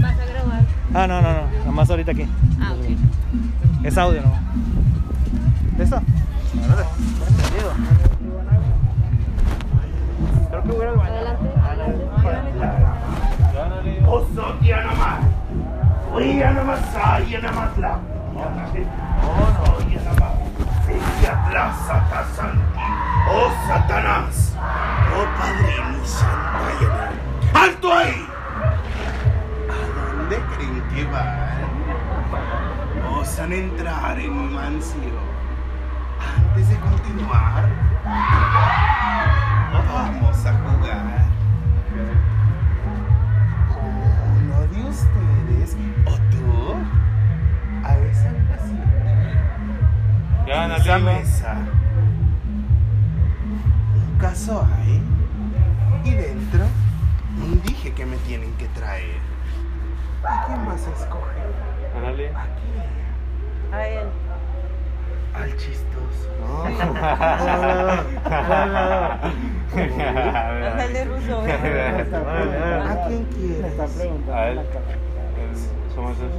¿Vas 0.00 0.18
a 0.18 0.24
grabar? 0.26 0.62
Ah, 0.94 1.06
no, 1.06 1.22
no, 1.22 1.32
no. 1.32 1.46
Nada 1.58 1.70
más 1.70 1.88
ahorita 1.90 2.12
aquí. 2.12 2.26
Ah, 2.60 2.72
ok. 2.72 3.84
Es 3.86 3.96
audio, 3.96 4.22
¿no? 4.22 4.32
¿Listo? 5.78 5.96
Entendido. 6.52 7.72
Creo 10.50 10.62
que 10.62 10.68
voy 10.72 10.86
al 10.86 10.96
baño. 10.96 11.12
Adelante, 11.14 11.48
adelante. 14.08 14.38
¡Osotia 14.38 14.82
nomás! 14.82 15.20
¡Oiga 16.12 16.50
nomás! 16.52 16.80
¡Ay, 16.96 17.38
nomás 17.42 17.78
la! 17.78 17.98
¡Oye 19.76 20.00
nomás! 20.04 20.34
¡Ella 20.88 21.32
atrás, 21.46 21.76
Satanás! 21.86 22.58
¡Oh, 23.30 23.50
Satanás! 23.66 24.54
¡Oh, 25.14 25.26
Padre 25.38 25.74
Santa! 26.04 27.10
¡Alto 27.54 27.92
ahí! 27.92 28.26
¿A 29.68 30.16
dónde 30.16 30.36
creen 30.56 30.82
que 30.94 31.04
van? 31.12 31.58
¿Osan 33.20 33.52
entrar 33.52 34.18
en 34.18 34.32
un 34.32 34.54
mancio? 34.54 35.18
Antes 36.36 36.68
de 36.68 36.76
continuar, 36.76 37.68
vamos 39.88 40.46
a 40.46 40.52
jugar. 40.52 41.37
ustedes 45.02 45.76
o 46.06 46.14
tú 46.30 46.74
a 47.84 47.96
esa 47.98 48.30
mesa. 48.30 48.74
Ya, 50.46 50.64
en 50.66 50.72
esa 50.72 50.98
mesa. 50.98 51.56
Un 53.94 54.18
caso 54.18 54.66
hay 54.76 55.02
y 56.04 56.10
dentro 56.14 56.64
un 57.42 57.62
dije 57.62 57.92
que 57.92 58.06
me 58.06 58.16
tienen 58.18 58.52
que 58.54 58.66
traer. 58.68 59.20
¿A 60.24 60.46
quién 60.46 60.66
vas 60.66 60.86
a 60.86 60.90
escoger? 60.90 61.52
Ándale. 61.96 62.28
¿A 62.30 62.46
quién? 62.56 63.72
A 63.72 63.86
él. 63.86 64.08
Al 65.34 65.50
chistoso. 65.56 66.28
Ándale, 69.74 71.04
ruso. 71.04 71.42
ven. 71.42 71.54
¿A 72.14 73.06
quién 73.06 73.24
quieres? 73.24 73.78
A 74.32 74.48
él. 74.48 74.60
Somos 75.94 76.18
dos. 76.18 76.30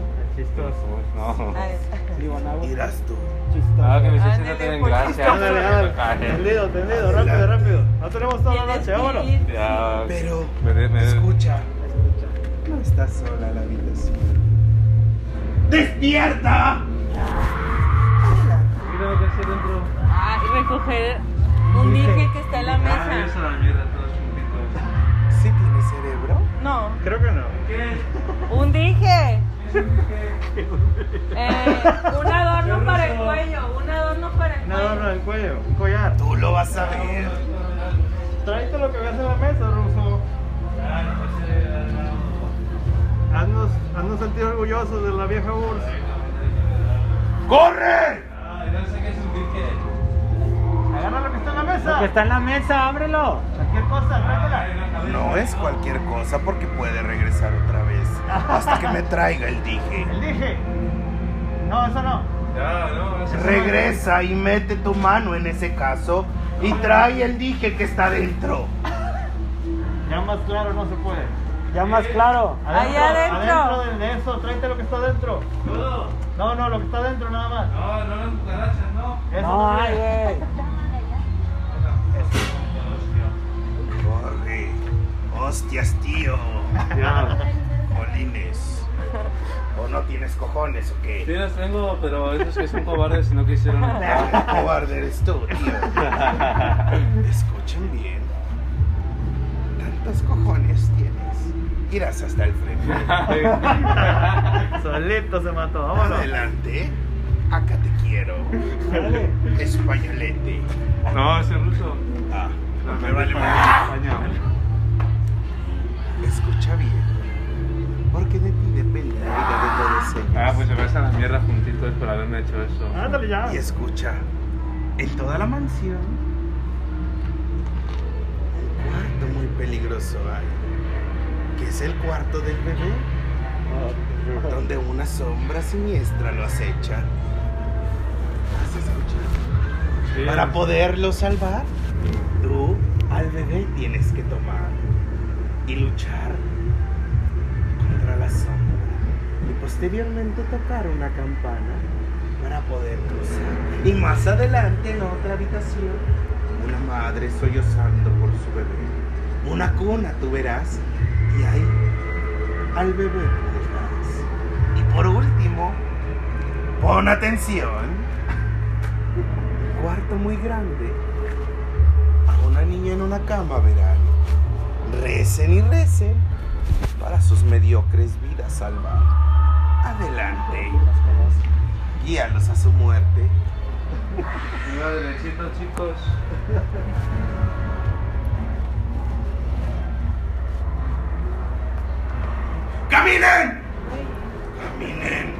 Somos- 0.56 1.06
No. 1.16 1.56
A 1.58 1.68
él. 1.68 1.78
Irás 2.72 2.96
tú. 3.08 3.16
Ah, 3.82 4.00
que 4.02 4.10
me 4.10 4.18
está 4.18 4.34
Ándale, 4.34 4.52
haciendo 4.52 4.56
tienen 4.58 4.84
gracia. 4.84 5.32
Ándale, 5.34 5.60
ándale. 5.66 6.28
Tendido, 6.28 6.68
tendido, 6.70 7.12
rápido, 7.12 7.48
rápido. 7.48 7.82
No 8.02 8.10
tenemos 8.10 8.44
toda 8.44 8.56
la 8.56 8.66
noche, 8.78 8.92
vámonos. 8.92 9.26
Pero, 10.08 10.46
escucha. 11.00 11.58
No 12.68 12.82
estás 12.82 13.14
sola 13.14 13.52
la 13.54 13.62
habitación. 13.62 14.18
¡Despierta! 15.70 16.82
Que 19.18 19.48
dentro. 19.48 19.82
Ah, 20.08 20.38
y 20.44 20.58
recoger 20.58 21.18
un 21.76 21.94
dije 21.94 22.30
que 22.34 22.40
está 22.40 22.60
en 22.60 22.66
la 22.68 22.74
Ah, 22.76 22.78
mesa. 22.78 23.26
eso 23.26 23.42
la 23.42 23.50
mierda, 23.58 23.84
todos 23.86 24.12
juntitos. 24.12 25.42
¿Sí 25.42 25.50
tiene 25.52 25.82
cerebro? 25.82 26.42
No, 26.62 26.90
Creo 27.04 27.20
que 27.20 27.32
no. 27.32 27.44
¿Qué? 27.68 28.56
un 28.56 28.72
dije. 28.72 29.40
Eh, 31.36 31.84
un 32.20 32.28
adorno 32.32 32.86
para 32.86 33.08
el 33.08 33.18
cuello, 33.18 33.78
un 33.78 33.90
adorno 33.90 34.30
para 34.32 34.56
el 34.56 34.64
Un 34.66 34.72
adorno 34.72 34.96
cuello. 34.98 35.10
del 35.10 35.20
cuello, 35.22 35.60
un 35.68 35.76
collar. 35.76 36.18
Tú 36.18 36.36
lo 36.36 36.52
vas 36.54 36.76
a 36.78 36.86
ver. 36.86 37.30
Tráete 38.46 38.78
lo 38.78 38.92
que 38.92 38.98
veas 39.00 39.14
en 39.16 39.26
la 39.26 39.36
mesa, 39.36 39.70
Ruso. 39.72 40.20
Haznos, 43.36 43.70
haznos 43.96 44.20
sentir 44.20 44.44
orgullosos 44.44 45.04
de 45.04 45.12
la 45.12 45.26
vieja 45.26 45.54
URSS. 45.54 45.86
¡Corre! 47.48 48.29
Agarra 51.00 51.20
lo 51.22 51.32
que 51.32 51.38
está 51.38 51.50
en 51.52 51.56
la 51.58 51.64
mesa. 51.64 51.92
Lo 51.92 52.00
que 52.00 52.06
está 52.06 52.22
en 52.24 52.30
la 52.30 52.40
mesa, 52.40 52.88
ábrelo. 52.88 53.40
Cualquier 53.56 53.84
cosa, 53.86 54.08
tráetela. 54.24 54.68
No 55.12 55.38
es 55.38 55.56
cualquier 55.56 56.00
cosa 56.06 56.40
porque 56.40 56.68
puede 56.68 57.02
regresar 57.02 57.52
otra 57.66 57.84
vez. 57.84 58.08
Hasta 58.50 58.80
que 58.80 58.88
me 58.90 59.02
traiga 59.04 59.48
el 59.48 59.64
dije. 59.64 60.02
El 60.12 60.22
dije. 60.22 60.58
No, 61.70 61.86
eso 61.86 62.02
no. 62.02 62.22
Ya, 62.56 62.90
no, 62.96 63.24
eso 63.24 63.36
no. 63.36 63.44
Regresa 63.44 64.24
y 64.24 64.36
mete 64.36 64.76
tu 64.76 64.94
mano 64.96 65.36
en 65.36 65.48
ese 65.48 65.74
caso 65.76 66.26
y 66.62 66.74
trae 66.74 67.24
el 67.24 67.38
dije 67.38 67.76
que 67.76 67.84
está 67.86 68.10
dentro. 68.10 68.66
Ya 70.10 70.22
más 70.22 70.38
claro 70.48 70.74
no 70.74 70.86
se 70.86 70.96
puede. 70.96 71.26
Ya 71.74 71.86
más 71.86 72.06
claro. 72.08 72.58
Ahí 72.68 72.96
adentro. 72.96 73.38
Adentro 73.54 73.84
de- 73.84 73.98
de 74.00 74.12
eso, 74.18 74.38
tráete 74.40 74.68
lo 74.68 74.76
que 74.76 74.82
está 74.84 74.96
adentro. 74.98 75.40
Todo. 75.68 76.08
No, 76.38 76.56
no, 76.56 76.70
lo 76.70 76.80
que 76.80 76.86
está 76.86 76.98
adentro 76.98 77.30
nada 77.30 77.50
más. 77.50 77.68
No, 77.70 78.04
no 78.06 78.16
las 78.16 78.28
cucarachas, 78.30 78.94
no. 78.96 79.20
Eso 79.32 79.42
No 79.48 79.72
hay, 79.72 79.88
tiene. 79.94 80.24
güey. 80.24 80.69
Corre. 84.04 84.70
Hostias, 85.38 85.94
tío. 86.02 86.38
Ya. 86.98 87.38
Molines. 87.96 88.86
¿O 89.82 89.88
no 89.88 90.02
tienes 90.02 90.34
cojones 90.36 90.92
o 90.92 91.02
qué? 91.02 91.24
Sí, 91.26 91.34
las 91.34 91.54
tengo, 91.54 91.98
pero 92.02 92.34
esos 92.34 92.56
que 92.56 92.68
son 92.68 92.84
cobardes 92.84 93.32
y 93.32 93.36
no 93.36 93.46
quisieron. 93.46 93.82
Cobarde 94.52 94.98
eres 94.98 95.20
tú, 95.22 95.34
tío. 95.48 95.58
Escuchen 97.30 97.92
bien. 97.94 98.20
Tantos 99.80 100.22
cojones 100.24 100.90
tienes. 100.98 101.38
Irás 101.92 102.22
hasta 102.22 102.44
el 102.46 102.54
frente. 102.54 102.94
Solito 104.84 105.42
se 105.42 105.52
mató, 105.52 105.88
vámonos. 105.88 106.20
Adelante. 106.20 106.92
Acá 107.52 107.78
te 107.78 107.90
quiero. 108.04 108.36
Españolete. 109.60 110.62
No, 111.14 111.40
ese 111.40 111.56
ruso. 111.56 111.96
Ah, 112.32 112.50
No, 112.86 112.94
me 113.02 113.12
vale 113.12 113.34
madre. 113.34 114.08
España. 114.08 114.30
Escucha 116.24 116.76
bien. 116.76 117.20
Porque 118.12 118.40
de 118.40 118.52
ti 118.52 118.72
depende 118.76 119.16
la 119.20 119.36
vida 119.36 119.64
de 119.64 119.70
todos 119.84 120.16
ellos. 120.16 120.38
Ah, 120.38 120.52
pues 120.56 120.68
se 120.68 120.76
me 120.76 120.82
a 120.82 121.02
la 121.12 121.12
mierda 121.18 121.42
juntitos 121.42 121.92
por 121.94 122.10
haberme 122.10 122.40
hecho 122.40 122.62
eso. 122.64 122.88
Ándale 122.96 123.28
ya. 123.28 123.54
Y 123.54 123.58
escucha, 123.58 124.14
en 124.98 125.10
toda 125.16 125.38
la 125.38 125.46
mansión, 125.46 125.98
un 128.58 128.90
cuarto 128.92 129.28
muy 129.38 129.48
peligroso 129.58 130.18
hay, 130.36 130.46
que 131.60 131.70
es 131.70 131.82
el 131.82 131.94
cuarto 131.96 132.40
del 132.40 132.58
bebé, 132.58 132.92
donde 134.52 134.78
una 134.78 135.06
sombra 135.06 135.62
siniestra 135.62 136.32
lo 136.32 136.46
acecha. 136.46 137.04
Para 140.26 140.52
poderlo 140.52 141.12
salvar, 141.12 141.64
tú 142.42 142.76
al 143.12 143.30
bebé 143.32 143.66
tienes 143.76 144.12
que 144.12 144.24
tomar 144.24 144.70
y 145.68 145.76
luchar 145.76 146.32
contra 147.78 148.18
la 148.18 148.30
sombra 148.30 148.60
y 149.50 149.62
posteriormente 149.62 150.42
tocar 150.44 150.88
una 150.88 151.10
campana 151.10 151.76
para 152.44 152.62
poder 152.62 152.98
cruzar. 153.00 153.86
Y 153.86 153.94
más 153.94 154.28
adelante 154.28 154.92
en 154.92 155.02
otra 155.02 155.34
habitación, 155.34 155.96
una 156.66 156.80
madre 156.80 157.30
sollozando 157.40 158.10
por 158.20 158.30
su 158.32 158.56
bebé. 158.56 159.50
Una 159.50 159.74
cuna, 159.74 160.14
tú 160.20 160.32
verás, 160.32 160.80
y 161.40 161.44
ahí 161.44 161.66
al 162.76 162.94
bebé. 162.94 163.26
Y 164.78 164.94
por 164.94 165.08
último, 165.08 165.72
pon 166.82 167.08
atención 167.08 167.99
cuarto 169.90 170.16
muy 170.18 170.36
grande. 170.36 170.94
A 172.28 172.48
una 172.48 172.62
niña 172.62 172.94
en 172.94 173.02
una 173.02 173.18
cama 173.22 173.58
verán. 173.58 173.98
Recen 175.02 175.52
y 175.52 175.62
recen 175.62 176.14
para 177.00 177.20
sus 177.20 177.42
mediocres 177.42 178.12
vidas 178.22 178.54
salvar. 178.54 179.02
Adelante. 179.84 180.70
Guíalos 182.06 182.50
a 182.50 182.56
su 182.56 182.72
muerte. 182.74 183.28
Derechito, 184.76 185.50
chicos. 185.58 185.96
¡Caminen! 192.92 193.60
¡Caminen! 194.78 195.40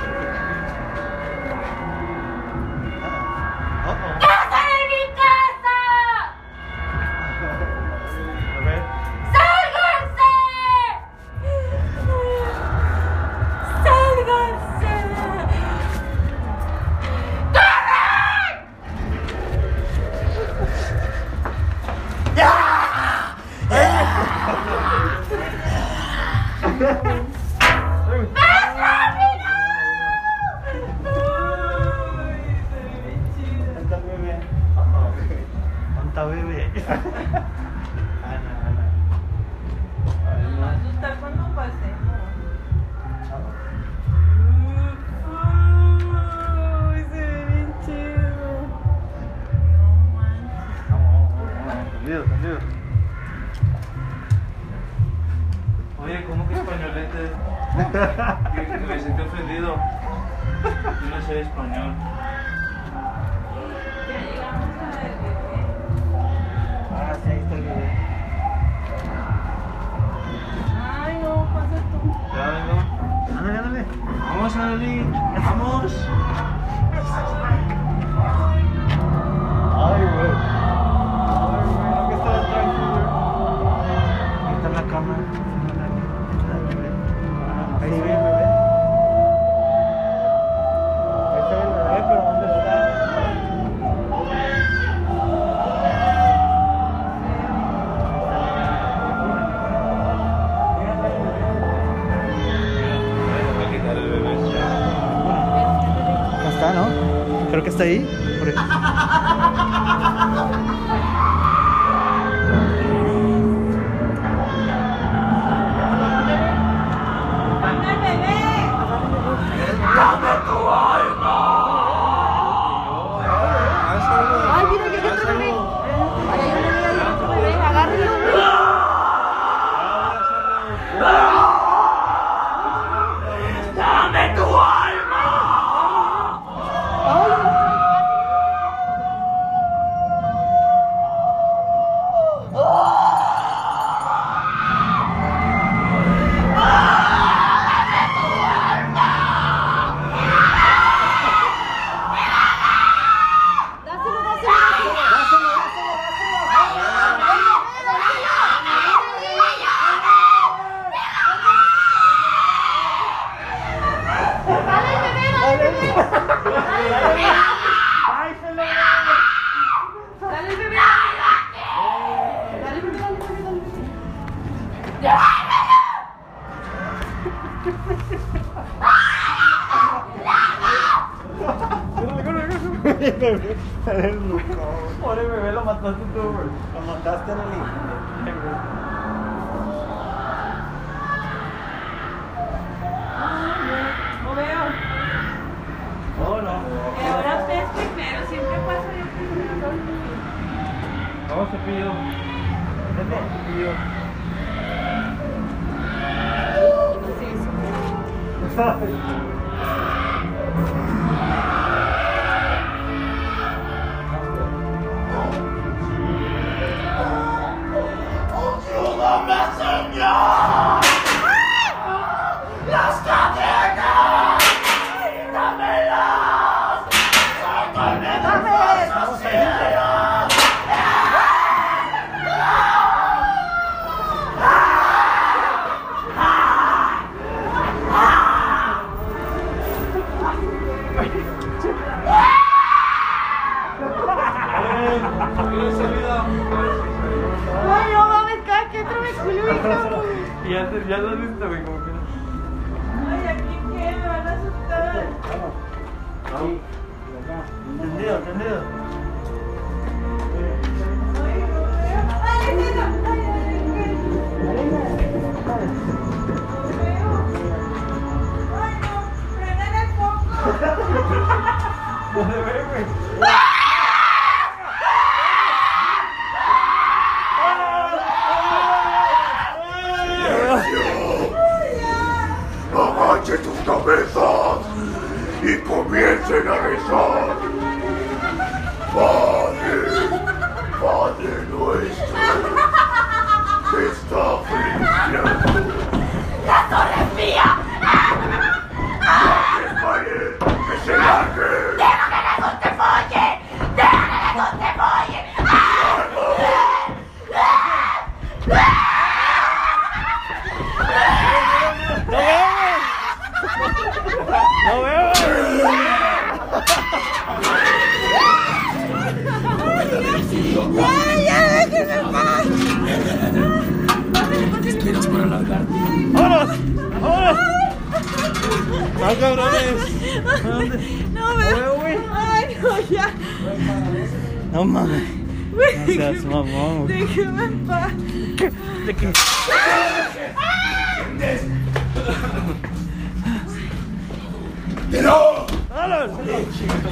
¡Pero! 344.91 345.45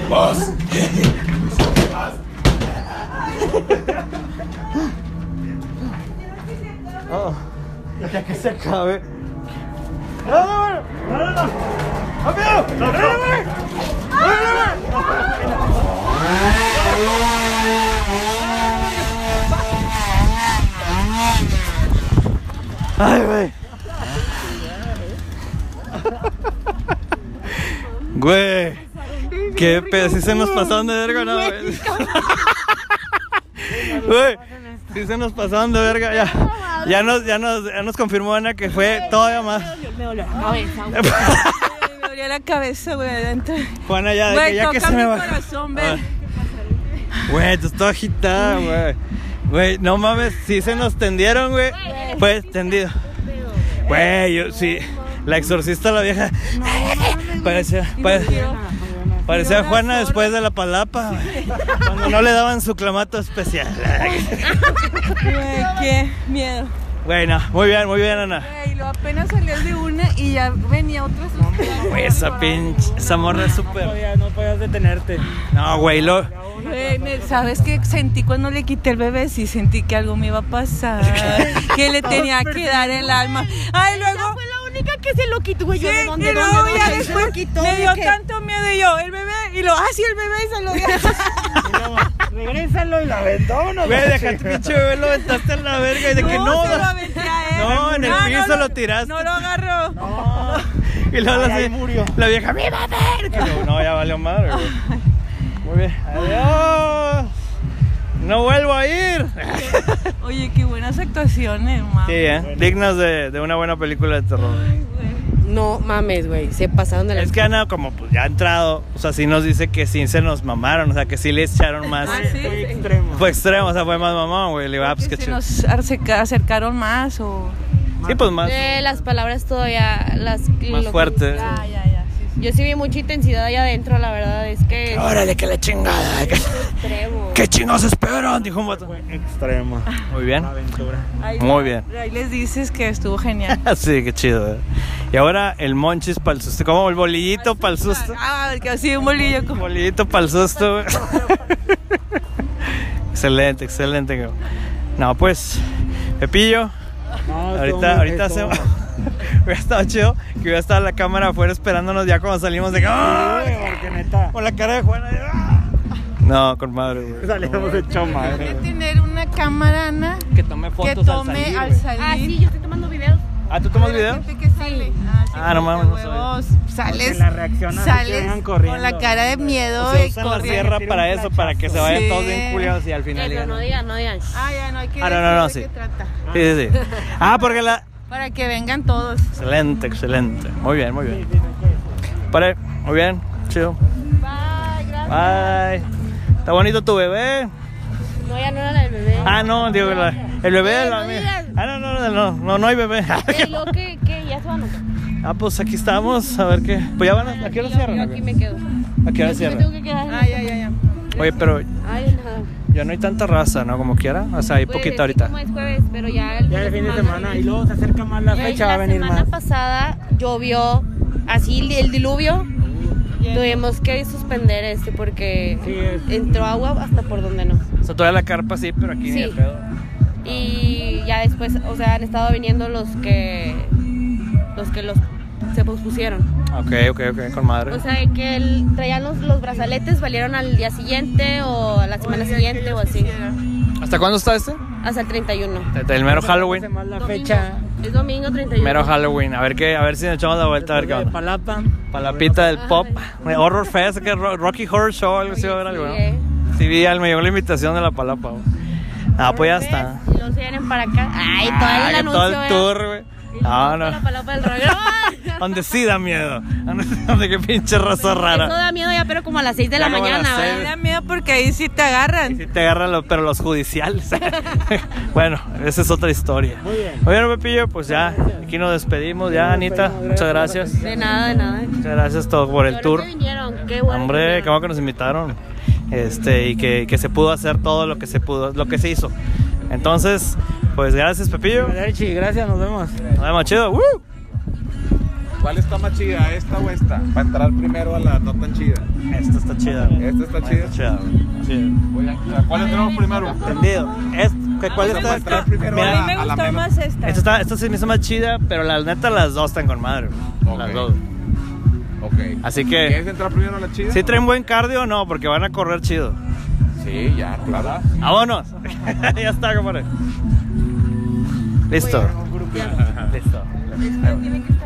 ¡Vos! 0.08 0.54
¡Vos! 7.10 7.34
Ya 8.12 8.24
que 8.24 8.34
se 8.34 8.50
acabe. 8.50 9.02
¡Ay, 22.98 23.22
güey! 23.22 23.59
Güey, 28.20 28.74
qué 29.56 29.82
pedo, 29.82 30.10
si 30.10 30.22
se 30.22 30.36
nos 30.36 30.50
pasaron 30.50 30.88
de 30.88 30.94
verga, 30.94 31.24
no, 31.24 31.36
güey. 31.36 31.52
Güey, 34.08 34.38
si 34.94 35.08
se 35.08 35.18
nos 35.18 35.32
pasaron 35.32 35.72
de 35.72 35.80
verga, 35.80 36.14
ya. 36.14 36.84
Ya 36.86 37.02
nos, 37.02 37.26
ya 37.26 37.38
nos, 37.38 37.64
ya 37.66 37.82
nos 37.82 37.96
confirmó 37.96 38.34
Ana 38.34 38.56
que 38.56 38.70
fue 38.70 39.02
todavía 39.10 39.42
más. 39.42 39.64
Me 39.98 40.04
dolió 40.04 40.26
la 40.26 40.42
cabeza, 40.42 40.84
güey. 40.86 41.02
Me 42.02 42.08
dolió 42.10 42.28
la 42.28 42.40
cabeza, 42.42 42.96
güey, 42.96 43.10
adentro. 43.10 43.56
Juana, 43.88 44.14
ya, 44.14 44.50
ya 44.50 44.70
que 44.72 44.82
se 44.82 44.92
me 44.92 45.06
va. 45.06 45.16
güey. 45.18 45.30
Ah. 45.80 45.96
Güey, 47.32 47.58
tú 47.58 47.68
estás 47.68 47.90
agitada, 47.92 48.58
güey. 48.60 48.96
Güey, 49.50 49.78
no 49.78 49.98
mames, 49.98 50.34
si 50.46 50.62
se 50.62 50.76
nos 50.76 50.98
tendieron, 50.98 51.52
güey. 51.52 51.72
Pues 52.20 52.50
tendido. 52.52 52.90
Güey, 53.88 54.02
eh. 54.02 54.34
yo 54.34 54.52
sí. 54.52 54.80
La 55.30 55.38
exorcista 55.38 55.92
la 55.92 56.02
vieja. 56.02 56.32
Parecía, 57.44 57.88
parecía, 59.28 59.64
Juana 59.64 60.00
después 60.00 60.32
de 60.32 60.42
la 60.42 60.50
palapa. 60.50 61.12
Cuando 61.86 62.10
no 62.10 62.24
le 62.24 62.32
daban 62.32 62.62
su 62.62 62.76
clamato 62.76 63.20
especial. 63.20 63.68
qué 65.80 66.12
miedo. 66.28 66.68
Bueno, 67.06 67.40
muy 67.54 67.68
bien, 67.68 67.88
muy 67.88 68.02
bien, 68.02 68.18
Ana. 68.18 68.44
Y 68.72 68.74
lo 68.74 68.88
apenas 68.88 69.30
salías 69.30 69.64
de 69.64 69.76
una 69.76 70.10
y 70.18 70.34
ya 70.34 70.50
venía 70.50 71.04
otra. 71.04 71.28
No, 71.90 71.96
esa 71.96 72.40
pinche, 72.40 72.92
esa 72.98 73.18
morra 73.18 73.46
es 73.46 73.54
súper. 73.54 73.86
No, 73.86 74.26
no 74.26 74.30
podías 74.30 74.60
detenerte. 74.60 75.20
No, 75.54 75.78
güey, 75.78 76.02
lo. 76.02 76.28
Güey, 76.64 77.00
¿Sabes 77.28 77.62
qué 77.62 77.84
sentí 77.84 78.24
cuando 78.24 78.52
le 78.52 78.64
quité 78.64 78.92
el 78.92 78.98
bebé? 78.98 79.30
Sí, 79.30 79.48
sentí 79.48 79.82
que 79.84 79.96
algo 79.96 80.16
me 80.18 80.28
iba 80.28 80.40
a 80.40 80.44
pasar. 80.44 81.02
que 81.76 81.90
le 81.90 82.02
tenía 82.02 82.44
que 82.44 82.66
dar 82.66 82.90
el 82.90 83.10
alma. 83.10 83.48
Ay, 83.74 84.00
luego, 84.00 84.36
Única 84.80 84.98
que 85.02 85.14
se 85.14 85.28
lo 85.28 85.40
quitó, 85.42 85.66
güey. 85.66 85.80
Sí, 85.80 85.86
Yo, 85.86 85.92
¿de 85.92 86.06
dónde, 86.06 86.26
y 86.32 86.34
dónde, 86.34 86.42
luego 86.42 86.58
dónde? 86.64 86.80
ya 86.80 86.86
Se 86.86 86.96
después 86.98 87.26
lo 87.26 87.32
quitó, 87.32 87.62
me 87.64 87.72
¿de 87.72 87.82
dio 87.82 87.94
qué? 87.96 88.04
tanto 88.04 88.42
miedo 88.42 88.72
y 88.72 88.78
yo, 88.80 88.98
el 89.00 89.12
bebé, 89.12 89.32
y 89.54 89.62
lo, 89.64 89.74
ah, 89.74 89.84
sí, 89.94 90.04
el 90.10 90.16
bebé, 90.16 90.36
y 90.46 90.56
se 90.56 90.62
lo 90.62 90.74
dio. 90.74 90.88
Regrésalo 92.32 93.02
y 93.02 93.06
la 93.06 93.18
aventó. 93.20 93.74
¿no? 93.74 93.86
Güey, 93.86 94.10
deja 94.10 94.38
tu 94.38 94.44
pinche 94.44 94.74
bebé, 94.74 94.96
lo 94.96 95.08
aventaste 95.08 95.54
en 95.54 95.64
la 95.64 95.80
verga 95.80 96.12
y 96.12 96.14
de 96.16 96.24
que 96.24 96.38
no. 96.38 96.64
se 96.64 96.78
lo 96.78 96.84
aventé 96.84 97.20
a 97.20 97.50
él. 97.50 97.58
No, 97.68 97.96
en 97.96 98.04
el 98.06 98.14
piso 98.26 98.48
no 98.48 98.56
lo 98.58 98.70
tiraste. 98.70 99.08
No 99.08 99.24
lo 99.24 99.30
agarró. 99.32 99.94
Y 101.12 101.22
luego 101.22 101.42
Ay, 101.52 101.64
la, 101.64 101.70
murió. 101.76 102.06
la 102.18 102.28
vieja, 102.28 102.54
¡mi 102.54 102.62
bebé! 102.62 103.32
Que 103.32 103.40
no, 103.40 103.64
no, 103.66 103.82
ya 103.82 103.94
valió 103.94 104.16
madre, 104.20 104.52
güey. 104.52 104.70
Muy 105.66 105.78
bien. 105.80 105.98
Adiós. 106.06 107.26
No 108.30 108.44
vuelvo 108.44 108.74
a 108.74 108.86
ir. 108.88 109.26
Oye, 110.24 110.52
qué 110.56 110.64
buenas 110.64 110.98
actuaciones, 111.00 111.82
mamá. 111.84 112.06
Sí, 112.08 112.14
¿eh? 112.14 112.56
Dignas 112.58 112.96
de, 112.98 113.32
de 113.32 113.42
una 113.42 113.56
buena 113.56 113.76
película 113.78 114.16
de 114.16 114.22
terror. 114.22 114.56
No 115.48 115.80
mames, 115.80 116.28
güey. 116.28 116.52
Se 116.54 116.70
pasaron 116.70 117.08
de 117.08 117.16
la. 117.16 117.22
Es 117.24 117.32
que 117.32 117.42
Ana, 117.42 117.66
como 117.68 117.92
pues 117.92 118.12
ya 118.12 118.22
ha 118.24 118.26
entrado, 118.28 118.84
o 118.94 119.00
sea, 119.00 119.14
sí 119.14 119.26
nos 119.26 119.44
dice 119.44 119.68
que 119.70 119.88
sí 119.88 120.08
se 120.08 120.22
nos 120.22 120.44
mamaron, 120.44 120.92
o 120.92 120.94
sea, 120.94 121.06
que 121.08 121.18
sí 121.18 121.32
le 121.32 121.44
echaron 121.44 121.90
más. 121.90 122.08
Ah, 122.08 122.20
sí. 122.32 122.38
Fue 122.40 122.62
extremo. 122.72 123.14
Fue 123.18 123.30
extremo, 123.30 123.66
o 123.68 123.74
sea, 123.74 123.84
fue 123.84 123.98
más 123.98 124.14
mamón, 124.14 124.52
güey. 124.52 124.68
Le 124.68 124.78
digo, 124.78 124.86
ah, 124.88 124.96
pues 124.96 125.08
Que 125.08 125.18
qué 125.18 125.24
se 125.26 125.32
nos 125.32 125.64
acerca- 125.66 126.22
acercaron 126.22 126.76
más 126.78 127.20
o... 127.20 127.50
Sí, 128.08 128.14
pues 128.16 128.32
más. 128.32 128.50
Eh, 128.52 128.80
las 128.84 129.02
palabras 129.02 129.46
todavía. 129.46 130.14
Las, 130.18 130.48
Más 130.70 130.84
lo- 130.86 130.92
fuerte. 130.92 131.36
Ya, 131.36 131.66
ya, 131.66 131.84
ya. 131.86 131.89
Yo 132.40 132.54
sí 132.54 132.64
vi 132.64 132.74
mucha 132.76 133.00
intensidad 133.00 133.46
allá 133.46 133.64
adentro, 133.64 133.98
la 133.98 134.12
verdad. 134.12 134.48
Es 134.48 134.64
que. 134.64 134.98
Órale, 134.98 135.36
que 135.36 135.46
la 135.46 135.60
chingada. 135.60 136.26
¿Qué, 136.26 136.36
extremo. 136.36 137.32
qué 137.36 137.48
chingos 137.48 137.84
esperan? 137.84 138.42
Dijo 138.44 138.62
un 138.62 138.68
vato. 138.68 138.86
Fue 138.88 139.00
extremo. 139.14 139.82
Muy 140.14 140.24
bien. 140.24 140.44
La 140.44 140.52
aventura. 140.52 140.98
Ahí- 141.22 141.40
Muy 141.40 141.64
bien. 141.66 141.84
Ahí 142.00 142.10
les 142.12 142.32
dices 142.32 142.72
que 142.72 142.88
estuvo 142.88 143.18
genial. 143.18 143.60
Sí, 143.76 144.04
qué 144.04 144.14
chido. 144.14 144.54
eh. 144.54 144.58
Y 145.12 145.18
ahora 145.18 145.54
el 145.58 145.76
monchis 145.76 146.20
para 146.20 146.36
el 146.38 146.42
susto. 146.42 146.64
Como 146.64 146.88
el 146.90 146.96
bolillito 146.96 147.56
para 147.56 147.74
el 147.74 147.78
susto. 147.80 148.14
Ah, 148.18 148.54
que 148.62 148.70
así 148.70 148.96
un 148.96 149.04
bolillo 149.06 149.44
como... 149.46 149.62
Bolillito 149.62 150.08
para 150.08 150.26
el 150.26 150.30
susto. 150.32 150.74
güey. 150.74 150.86
excelente, 153.12 153.66
excelente. 153.66 154.16
güey. 154.18 154.30
No, 154.98 155.16
pues, 155.16 155.60
Pepillo, 156.20 156.70
No, 157.28 157.58
ahorita, 157.58 157.98
ahorita 157.98 158.26
hacemos. 158.26 158.60
Hubiera 159.44 159.60
estado 159.60 159.84
chido 159.86 160.16
que 160.34 160.40
hubiera 160.42 160.60
estado 160.60 160.82
la 160.82 160.92
cámara 160.94 161.30
afuera 161.30 161.52
esperándonos 161.54 162.06
ya 162.06 162.20
cuando 162.20 162.40
salimos 162.40 162.72
de. 162.72 162.84
¡Ah! 162.88 163.42
porque 163.70 163.90
neta. 163.92 164.32
Con 164.32 164.44
la 164.44 164.52
cara 164.52 164.74
de 164.76 164.82
Juana. 164.82 165.10
de, 165.10 165.20
¡ah! 165.22 165.64
No, 166.22 166.58
con 166.58 166.74
madre, 166.74 167.02
güey. 167.02 167.26
Salimos 167.28 167.74
hecho 167.74 168.02
Hay 168.04 168.14
madre. 168.14 168.48
que 168.48 168.54
tener 168.56 169.02
una 169.02 169.26
cámara, 169.32 169.88
Ana, 169.88 170.18
Que 170.36 170.44
tome 170.44 170.70
que 170.70 170.76
fotos 170.76 171.06
tome 171.06 171.32
al 171.32 171.44
salir. 171.44 171.58
al 171.58 171.76
salir. 171.76 172.02
Ah, 172.04 172.14
sí, 172.16 172.38
yo 172.40 172.46
estoy 172.46 172.60
tomando 172.60 172.88
videos. 172.90 173.18
Ah, 173.52 173.60
¿tú 173.60 173.70
tomas 173.72 173.92
video? 173.92 174.14
gente 174.24 174.38
que 174.38 174.50
sale. 174.52 174.92
Ah, 175.12 175.24
sí, 175.26 175.34
Ah, 175.36 175.54
no 175.56 175.64
mames, 175.64 175.88
no 175.88 175.96
huevos, 175.96 176.46
Sales, 176.68 177.08
Porque 177.08 177.18
la 177.18 177.30
reacción 177.32 177.72
hace 177.80 177.90
que 177.90 177.96
sales 177.98 178.12
vengan 178.22 178.42
con 178.44 178.56
corriendo. 178.58 178.78
la 178.84 178.98
cara 179.00 179.24
de 179.24 179.38
miedo 179.38 179.88
O 179.88 179.92
sea, 179.92 180.06
y 180.06 180.10
usan 180.10 180.26
la 180.26 180.32
corriendo. 180.34 180.62
sierra 180.62 180.80
para 180.88 181.10
eso, 181.12 181.32
para 181.32 181.56
que 181.56 181.68
se 181.68 181.80
vayan 181.80 182.02
Sí. 182.04 182.10
todos 182.10 182.26
bien 182.26 182.52
culiados 182.52 182.86
y 182.86 182.92
al 182.92 183.04
final 183.04 183.24
Eso, 183.24 183.32
digan. 183.32 183.50
no 183.50 183.58
digan, 183.58 183.88
no 183.88 183.96
digan. 183.96 184.20
Ah, 184.36 184.52
ya, 184.54 184.72
no 184.72 184.78
hay 184.80 184.88
que 184.90 185.02
Ah, 185.02 185.10
no, 185.10 185.20
no, 185.22 185.36
no, 185.36 185.48
de 185.48 185.54
sí. 185.54 185.62
qué 185.62 185.68
trata. 185.70 186.06
Sí, 186.32 186.40
sí, 186.40 186.70
sí. 186.72 186.80
Ah, 187.20 187.38
porque 187.42 187.64
la. 187.64 187.84
Para 188.10 188.30
que 188.32 188.48
vengan 188.48 188.84
todos. 188.84 189.20
Excelente, 189.22 189.88
excelente. 189.88 190.50
Muy 190.64 190.78
bien, 190.78 190.94
muy 190.94 191.06
bien. 191.06 191.28
Pare, 192.32 192.56
muy 192.84 192.96
bien, 192.96 193.22
chido. 193.50 193.74
Bye, 193.74 194.86
gracias. 194.88 195.10
Bye. 195.10 196.36
Está 196.40 196.52
bonito 196.52 196.82
tu 196.84 196.96
bebé. 196.96 197.48
No, 198.28 198.38
ya 198.38 198.52
no 198.52 198.58
era 198.58 198.72
la 198.72 198.82
del 198.84 198.92
bebé. 198.92 199.18
Ah, 199.26 199.44
no, 199.44 199.72
digo, 199.72 199.92
la- 199.92 200.14
el 200.42 200.54
bebé 200.54 200.72
de 200.72 200.90
la 200.90 201.04
mía. 201.06 201.46
Ah, 201.56 201.66
no, 201.66 201.80
no, 201.80 202.10
no, 202.10 202.32
no, 202.34 202.58
no, 202.58 202.68
hay 202.68 202.76
bebé. 202.76 203.04
¿y 203.48 203.50
luego 203.50 203.66
qué, 203.72 204.00
qué? 204.06 204.26
¿Ya 204.28 204.40
se 204.42 204.48
van? 204.48 204.64
Ah, 205.24 205.34
pues 205.34 205.60
aquí 205.60 205.76
estamos, 205.76 206.40
a 206.40 206.46
ver 206.46 206.62
qué. 206.62 206.80
Pues 206.98 207.10
ya 207.10 207.14
van 207.16 207.28
a. 207.28 207.46
¿A 207.46 207.50
qué 207.50 207.60
hora 207.60 207.70
cierran? 207.70 207.98
Yo 207.98 208.04
aquí 208.04 208.22
me 208.22 208.36
quedo. 208.36 208.58
¿A 209.08 209.12
qué 209.12 209.24
hora 209.24 209.34
cierran? 209.34 209.58
tengo 209.60 209.72
que 209.72 209.82
quedar. 209.84 210.08
Ah, 210.12 210.26
ya, 210.28 210.42
ya, 210.42 210.56
ya. 210.56 210.72
Oye, 211.20 211.34
pero 211.34 211.58
Ay, 211.58 212.18
nada. 212.24 212.42
Ya 212.74 212.84
no 212.86 212.92
hay 212.92 212.98
tanta 212.98 213.28
raza, 213.28 213.66
¿no? 213.66 213.78
Como 213.78 213.96
quiera. 213.96 214.26
O 214.34 214.42
sea, 214.42 214.58
hay 214.58 214.66
Pues, 214.66 214.78
poquita 214.78 214.96
sí, 214.96 215.02
ahorita. 215.02 215.26
Como 215.28 215.38
es 215.40 215.50
jueves, 215.52 215.82
pero 215.92 216.08
ya 216.08 216.38
el 216.40 216.50
Ya 216.50 216.64
el 216.64 216.74
fin 216.74 216.84
de 216.86 216.94
semana. 216.94 217.36
Y 217.36 217.44
luego 217.44 217.66
se 217.68 217.74
acerca 217.74 218.06
más 218.06 218.24
la 218.24 218.36
fecha, 218.36 218.66
va 218.68 218.74
a 218.76 218.78
venir 218.78 219.02
semana 219.02 219.22
más. 219.22 219.30
pasada 219.30 219.98
llovió 220.18 220.84
así 221.28 221.60
el, 221.60 221.72
el 221.72 221.92
diluvio. 221.92 222.46
Tuvimos 223.36 223.82
que 223.82 224.06
suspender 224.06 224.64
este 224.64 224.92
porque 224.94 225.58
Sí, 225.66 225.74
es- 225.74 226.02
entró 226.14 226.46
agua 226.46 226.72
hasta 226.82 227.02
por 227.04 227.22
donde 227.22 227.46
no. 227.46 227.60
O 227.80 227.84
sea, 227.84 227.94
todavía 227.96 228.14
la 228.22 228.24
carpa 228.26 228.56
sí, 228.58 228.72
pero 228.72 228.94
aquí 228.94 229.12
ni 229.12 229.24
Sí. 229.24 229.30
pedo. 229.36 229.56
Y 230.26 231.02
ya 231.06 231.20
después, 231.22 231.54
o 231.68 231.76
sea, 231.76 231.96
han 231.96 232.04
estado 232.04 232.32
viniendo 232.32 232.70
los 232.70 232.88
que 233.02 233.54
los 234.56 234.70
que 234.70 234.84
los 234.84 234.98
se 235.60 235.66
pospusieron. 235.66 236.22
Ok, 236.58 236.72
ok, 236.92 237.02
ok, 237.12 237.34
con 237.34 237.46
madre. 237.46 237.74
O 237.74 237.80
sea, 237.82 237.98
que 238.16 238.36
el- 238.38 238.66
traían 238.76 239.04
los, 239.04 239.18
los 239.18 239.42
brazaletes, 239.42 240.00
valieron 240.00 240.34
al 240.36 240.56
día 240.56 240.72
siguiente 240.72 241.42
o 241.44 241.80
a 241.80 241.88
la 241.88 241.98
semana 242.00 242.24
siguiente 242.26 242.72
o 242.72 242.80
así. 242.80 243.06
¿Hasta 243.82 244.00
cuándo 244.00 244.18
está 244.18 244.36
este? 244.36 244.54
Hasta 244.84 245.02
el 245.02 245.08
31. 245.08 245.60
El 245.90 246.04
mero 246.06 246.22
Halloween. 246.22 246.64
La 246.64 247.00
Domingo. 247.00 247.06
fecha. 247.08 247.54
Es 247.84 247.92
domingo 247.94 248.32
31. 248.32 248.64
Mero 248.64 248.84
Halloween. 248.86 249.34
A 249.36 249.42
ver 249.42 249.56
qué, 249.56 249.76
a 249.76 249.82
ver 249.84 249.96
si 249.98 250.06
nos 250.06 250.16
echamos 250.16 250.38
la 250.38 250.48
vuelta 250.48 250.74
a 250.74 250.76
ver 250.78 250.88
qué 250.88 250.94
onda. 250.94 251.12
Palapa. 251.12 251.62
Palapita 251.92 252.46
del 252.48 252.58
pop. 252.70 252.88
Horror 253.26 253.66
Fest, 253.66 253.98
que 254.00 254.16
Ro- 254.16 254.38
Rocky 254.38 254.66
Horror 254.66 254.94
Show, 254.94 255.18
algo 255.18 255.34
así 255.34 255.44
va 255.48 255.52
a 255.52 255.56
haber 255.56 255.68
algo, 255.68 255.88
eh. 255.88 256.18
Sí, 256.58 256.68
vi, 256.68 256.86
al- 256.86 257.00
me 257.02 257.08
llegó 257.10 257.22
la 257.22 257.28
invitación 257.30 257.76
de 257.76 257.82
la 257.82 257.92
palapa. 257.92 258.30
güey. 258.30 258.42
Ah, 259.18 259.34
pues 259.36 259.50
ya 259.50 259.58
está. 259.66 260.00
Y 260.14 260.34
se 260.34 260.40
vienen 260.40 260.68
para 260.70 260.84
acá. 260.84 261.10
Ay, 261.14 261.48
todo 261.48 261.90
el 261.90 261.96
anuncio. 261.96 262.12
todo 262.22 262.44
el 262.44 262.48
tour, 262.50 262.88
güey. 262.88 263.04
Y 263.38 263.44
No, 263.44 263.78
no. 263.78 263.90
La 263.92 264.00
palapa 264.02 264.34
del 264.36 264.44
rollo. 264.44 264.72
Donde 265.40 265.64
sí 265.64 265.86
da 265.86 266.00
miedo. 266.00 266.42
Donde 267.08 267.30
qué 267.30 267.40
pinche 267.40 267.78
raza 267.78 268.12
Eso 268.12 268.16
rara. 268.22 268.48
da 268.48 268.72
miedo 268.72 268.92
ya, 268.92 269.06
pero 269.06 269.24
como 269.24 269.40
a 269.40 269.44
las 269.44 269.56
6 269.56 269.70
de 269.70 269.78
Ya 269.80 269.88
la 269.88 269.90
mañana. 269.90 270.36
Me 270.38 270.42
¿verdad? 270.44 270.64
da 270.64 270.76
miedo 270.76 271.02
porque 271.08 271.32
ahí 271.32 271.54
sí 271.54 271.70
te 271.70 271.82
agarran. 271.82 272.38
Sí 272.38 272.48
te 272.48 272.60
agarran, 272.62 272.92
los- 272.92 273.06
pero 273.06 273.22
los 273.22 273.40
judiciales. 273.40 274.10
bueno, 275.14 275.40
esa 275.66 275.82
es 275.82 275.92
otra 275.92 276.10
historia. 276.12 276.56
Muy 276.64 276.76
bien. 276.76 276.94
Oye, 277.06 277.36
Pepillo, 277.38 277.68
pues 277.68 277.88
ya, 277.88 278.14
aquí 278.44 278.58
nos 278.58 278.72
despedimos. 278.72 279.32
Ya, 279.32 279.54
Anita, 279.54 279.92
muchas 280.04 280.28
gracias. 280.28 280.82
De 280.82 280.96
nada, 280.96 281.28
de 281.30 281.36
nada. 281.36 281.62
Muchas 281.68 281.92
gracias 281.92 282.28
todo 282.28 282.50
por 282.50 282.66
el 282.68 282.82
tour. 282.82 283.04
que 283.04 283.18
qué 283.18 283.36
bueno. 283.36 283.66
que 283.68 283.82
Hombre, 283.82 284.42
bueno 284.42 284.62
que 284.62 284.68
nos 284.68 284.80
invitaron. 284.80 285.36
Este, 285.92 286.50
y 286.50 286.56
que, 286.56 286.86
que 286.88 286.98
se 286.98 287.10
pudo 287.10 287.32
hacer 287.32 287.58
todo 287.58 287.88
lo 287.88 287.98
que 287.98 288.06
se 288.08 288.20
pudo, 288.20 288.52
lo 288.54 288.66
que 288.68 288.78
se 288.78 288.90
hizo. 288.90 289.12
Entonces, 289.70 290.38
pues 290.76 290.96
gracias, 290.96 291.30
Pepillo. 291.30 291.68
Gracias, 291.68 292.48
nos 292.48 292.60
vemos. 292.60 292.90
Nos 292.92 293.20
vemos 293.22 293.44
chido. 293.46 293.72
¡Woo! 293.72 293.82
¿Cuál 295.42 295.58
está 295.58 295.78
más 295.78 295.98
chida, 295.98 296.34
esta 296.34 296.58
o 296.58 296.70
esta? 296.70 297.02
Para 297.14 297.26
entrar 297.28 297.52
primero 297.54 297.96
a 297.96 298.00
la 298.00 298.20
no 298.20 298.34
tan 298.34 298.54
chida. 298.54 298.76
Esta 299.18 299.38
está 299.38 299.58
chida. 299.58 299.88
Esta 300.02 300.24
está 300.26 300.42
chida. 300.50 300.66
Está 300.66 300.72
chida. 300.76 301.00
Sí. 301.48 301.74
Voy 301.94 302.10
a- 302.10 302.40
¿A 302.40 302.44
cuál 302.44 302.62
entramos 302.64 302.98
primero? 302.98 303.30
Entendido. 303.30 303.96
Es, 304.18 304.32
¿qué- 304.60 304.70
¿Cuál 304.76 304.90
está? 304.90 305.16
entrar 305.16 305.46
primero 305.46 305.76
Mira, 305.78 306.04
A 306.04 306.08
mí 306.08 306.14
me 306.14 306.26
gustó 306.26 306.52
más 306.52 306.78
esta. 306.78 307.08
Esta, 307.08 307.20
está, 307.20 307.42
esta 307.42 307.56
se 307.58 307.70
me 307.70 307.78
hizo 307.78 307.88
más 307.88 308.02
chida, 308.02 308.38
pero 308.50 308.64
la 308.64 308.82
neta 308.84 309.10
las 309.10 309.34
dos 309.34 309.52
están 309.52 309.66
con 309.68 309.80
madre. 309.80 310.10
güey. 310.44 310.58
Las 310.58 310.74
dos. 310.74 310.92
Ok. 312.02 312.14
Así 312.44 312.64
que- 312.66 312.88
¿Quieres 312.88 313.08
entrar 313.08 313.32
primero 313.32 313.56
a 313.56 313.60
la 313.62 313.72
chida? 313.72 313.94
¿Sí 313.94 314.04
traen 314.04 314.26
buen 314.26 314.44
cardio 314.44 314.82
o 314.82 314.86
no? 314.88 315.08
Porque 315.08 315.30
van 315.30 315.46
a 315.46 315.50
correr 315.52 315.80
chido. 315.80 316.14
Sí, 316.84 317.14
ya, 317.18 317.38
claro. 317.46 317.82
¡Vámonos! 318.00 318.48
ya 319.16 319.30
está, 319.30 319.56
compadre. 319.56 319.84
Listo. 321.70 322.02
Listo. 323.14 323.44
Que 324.22 324.59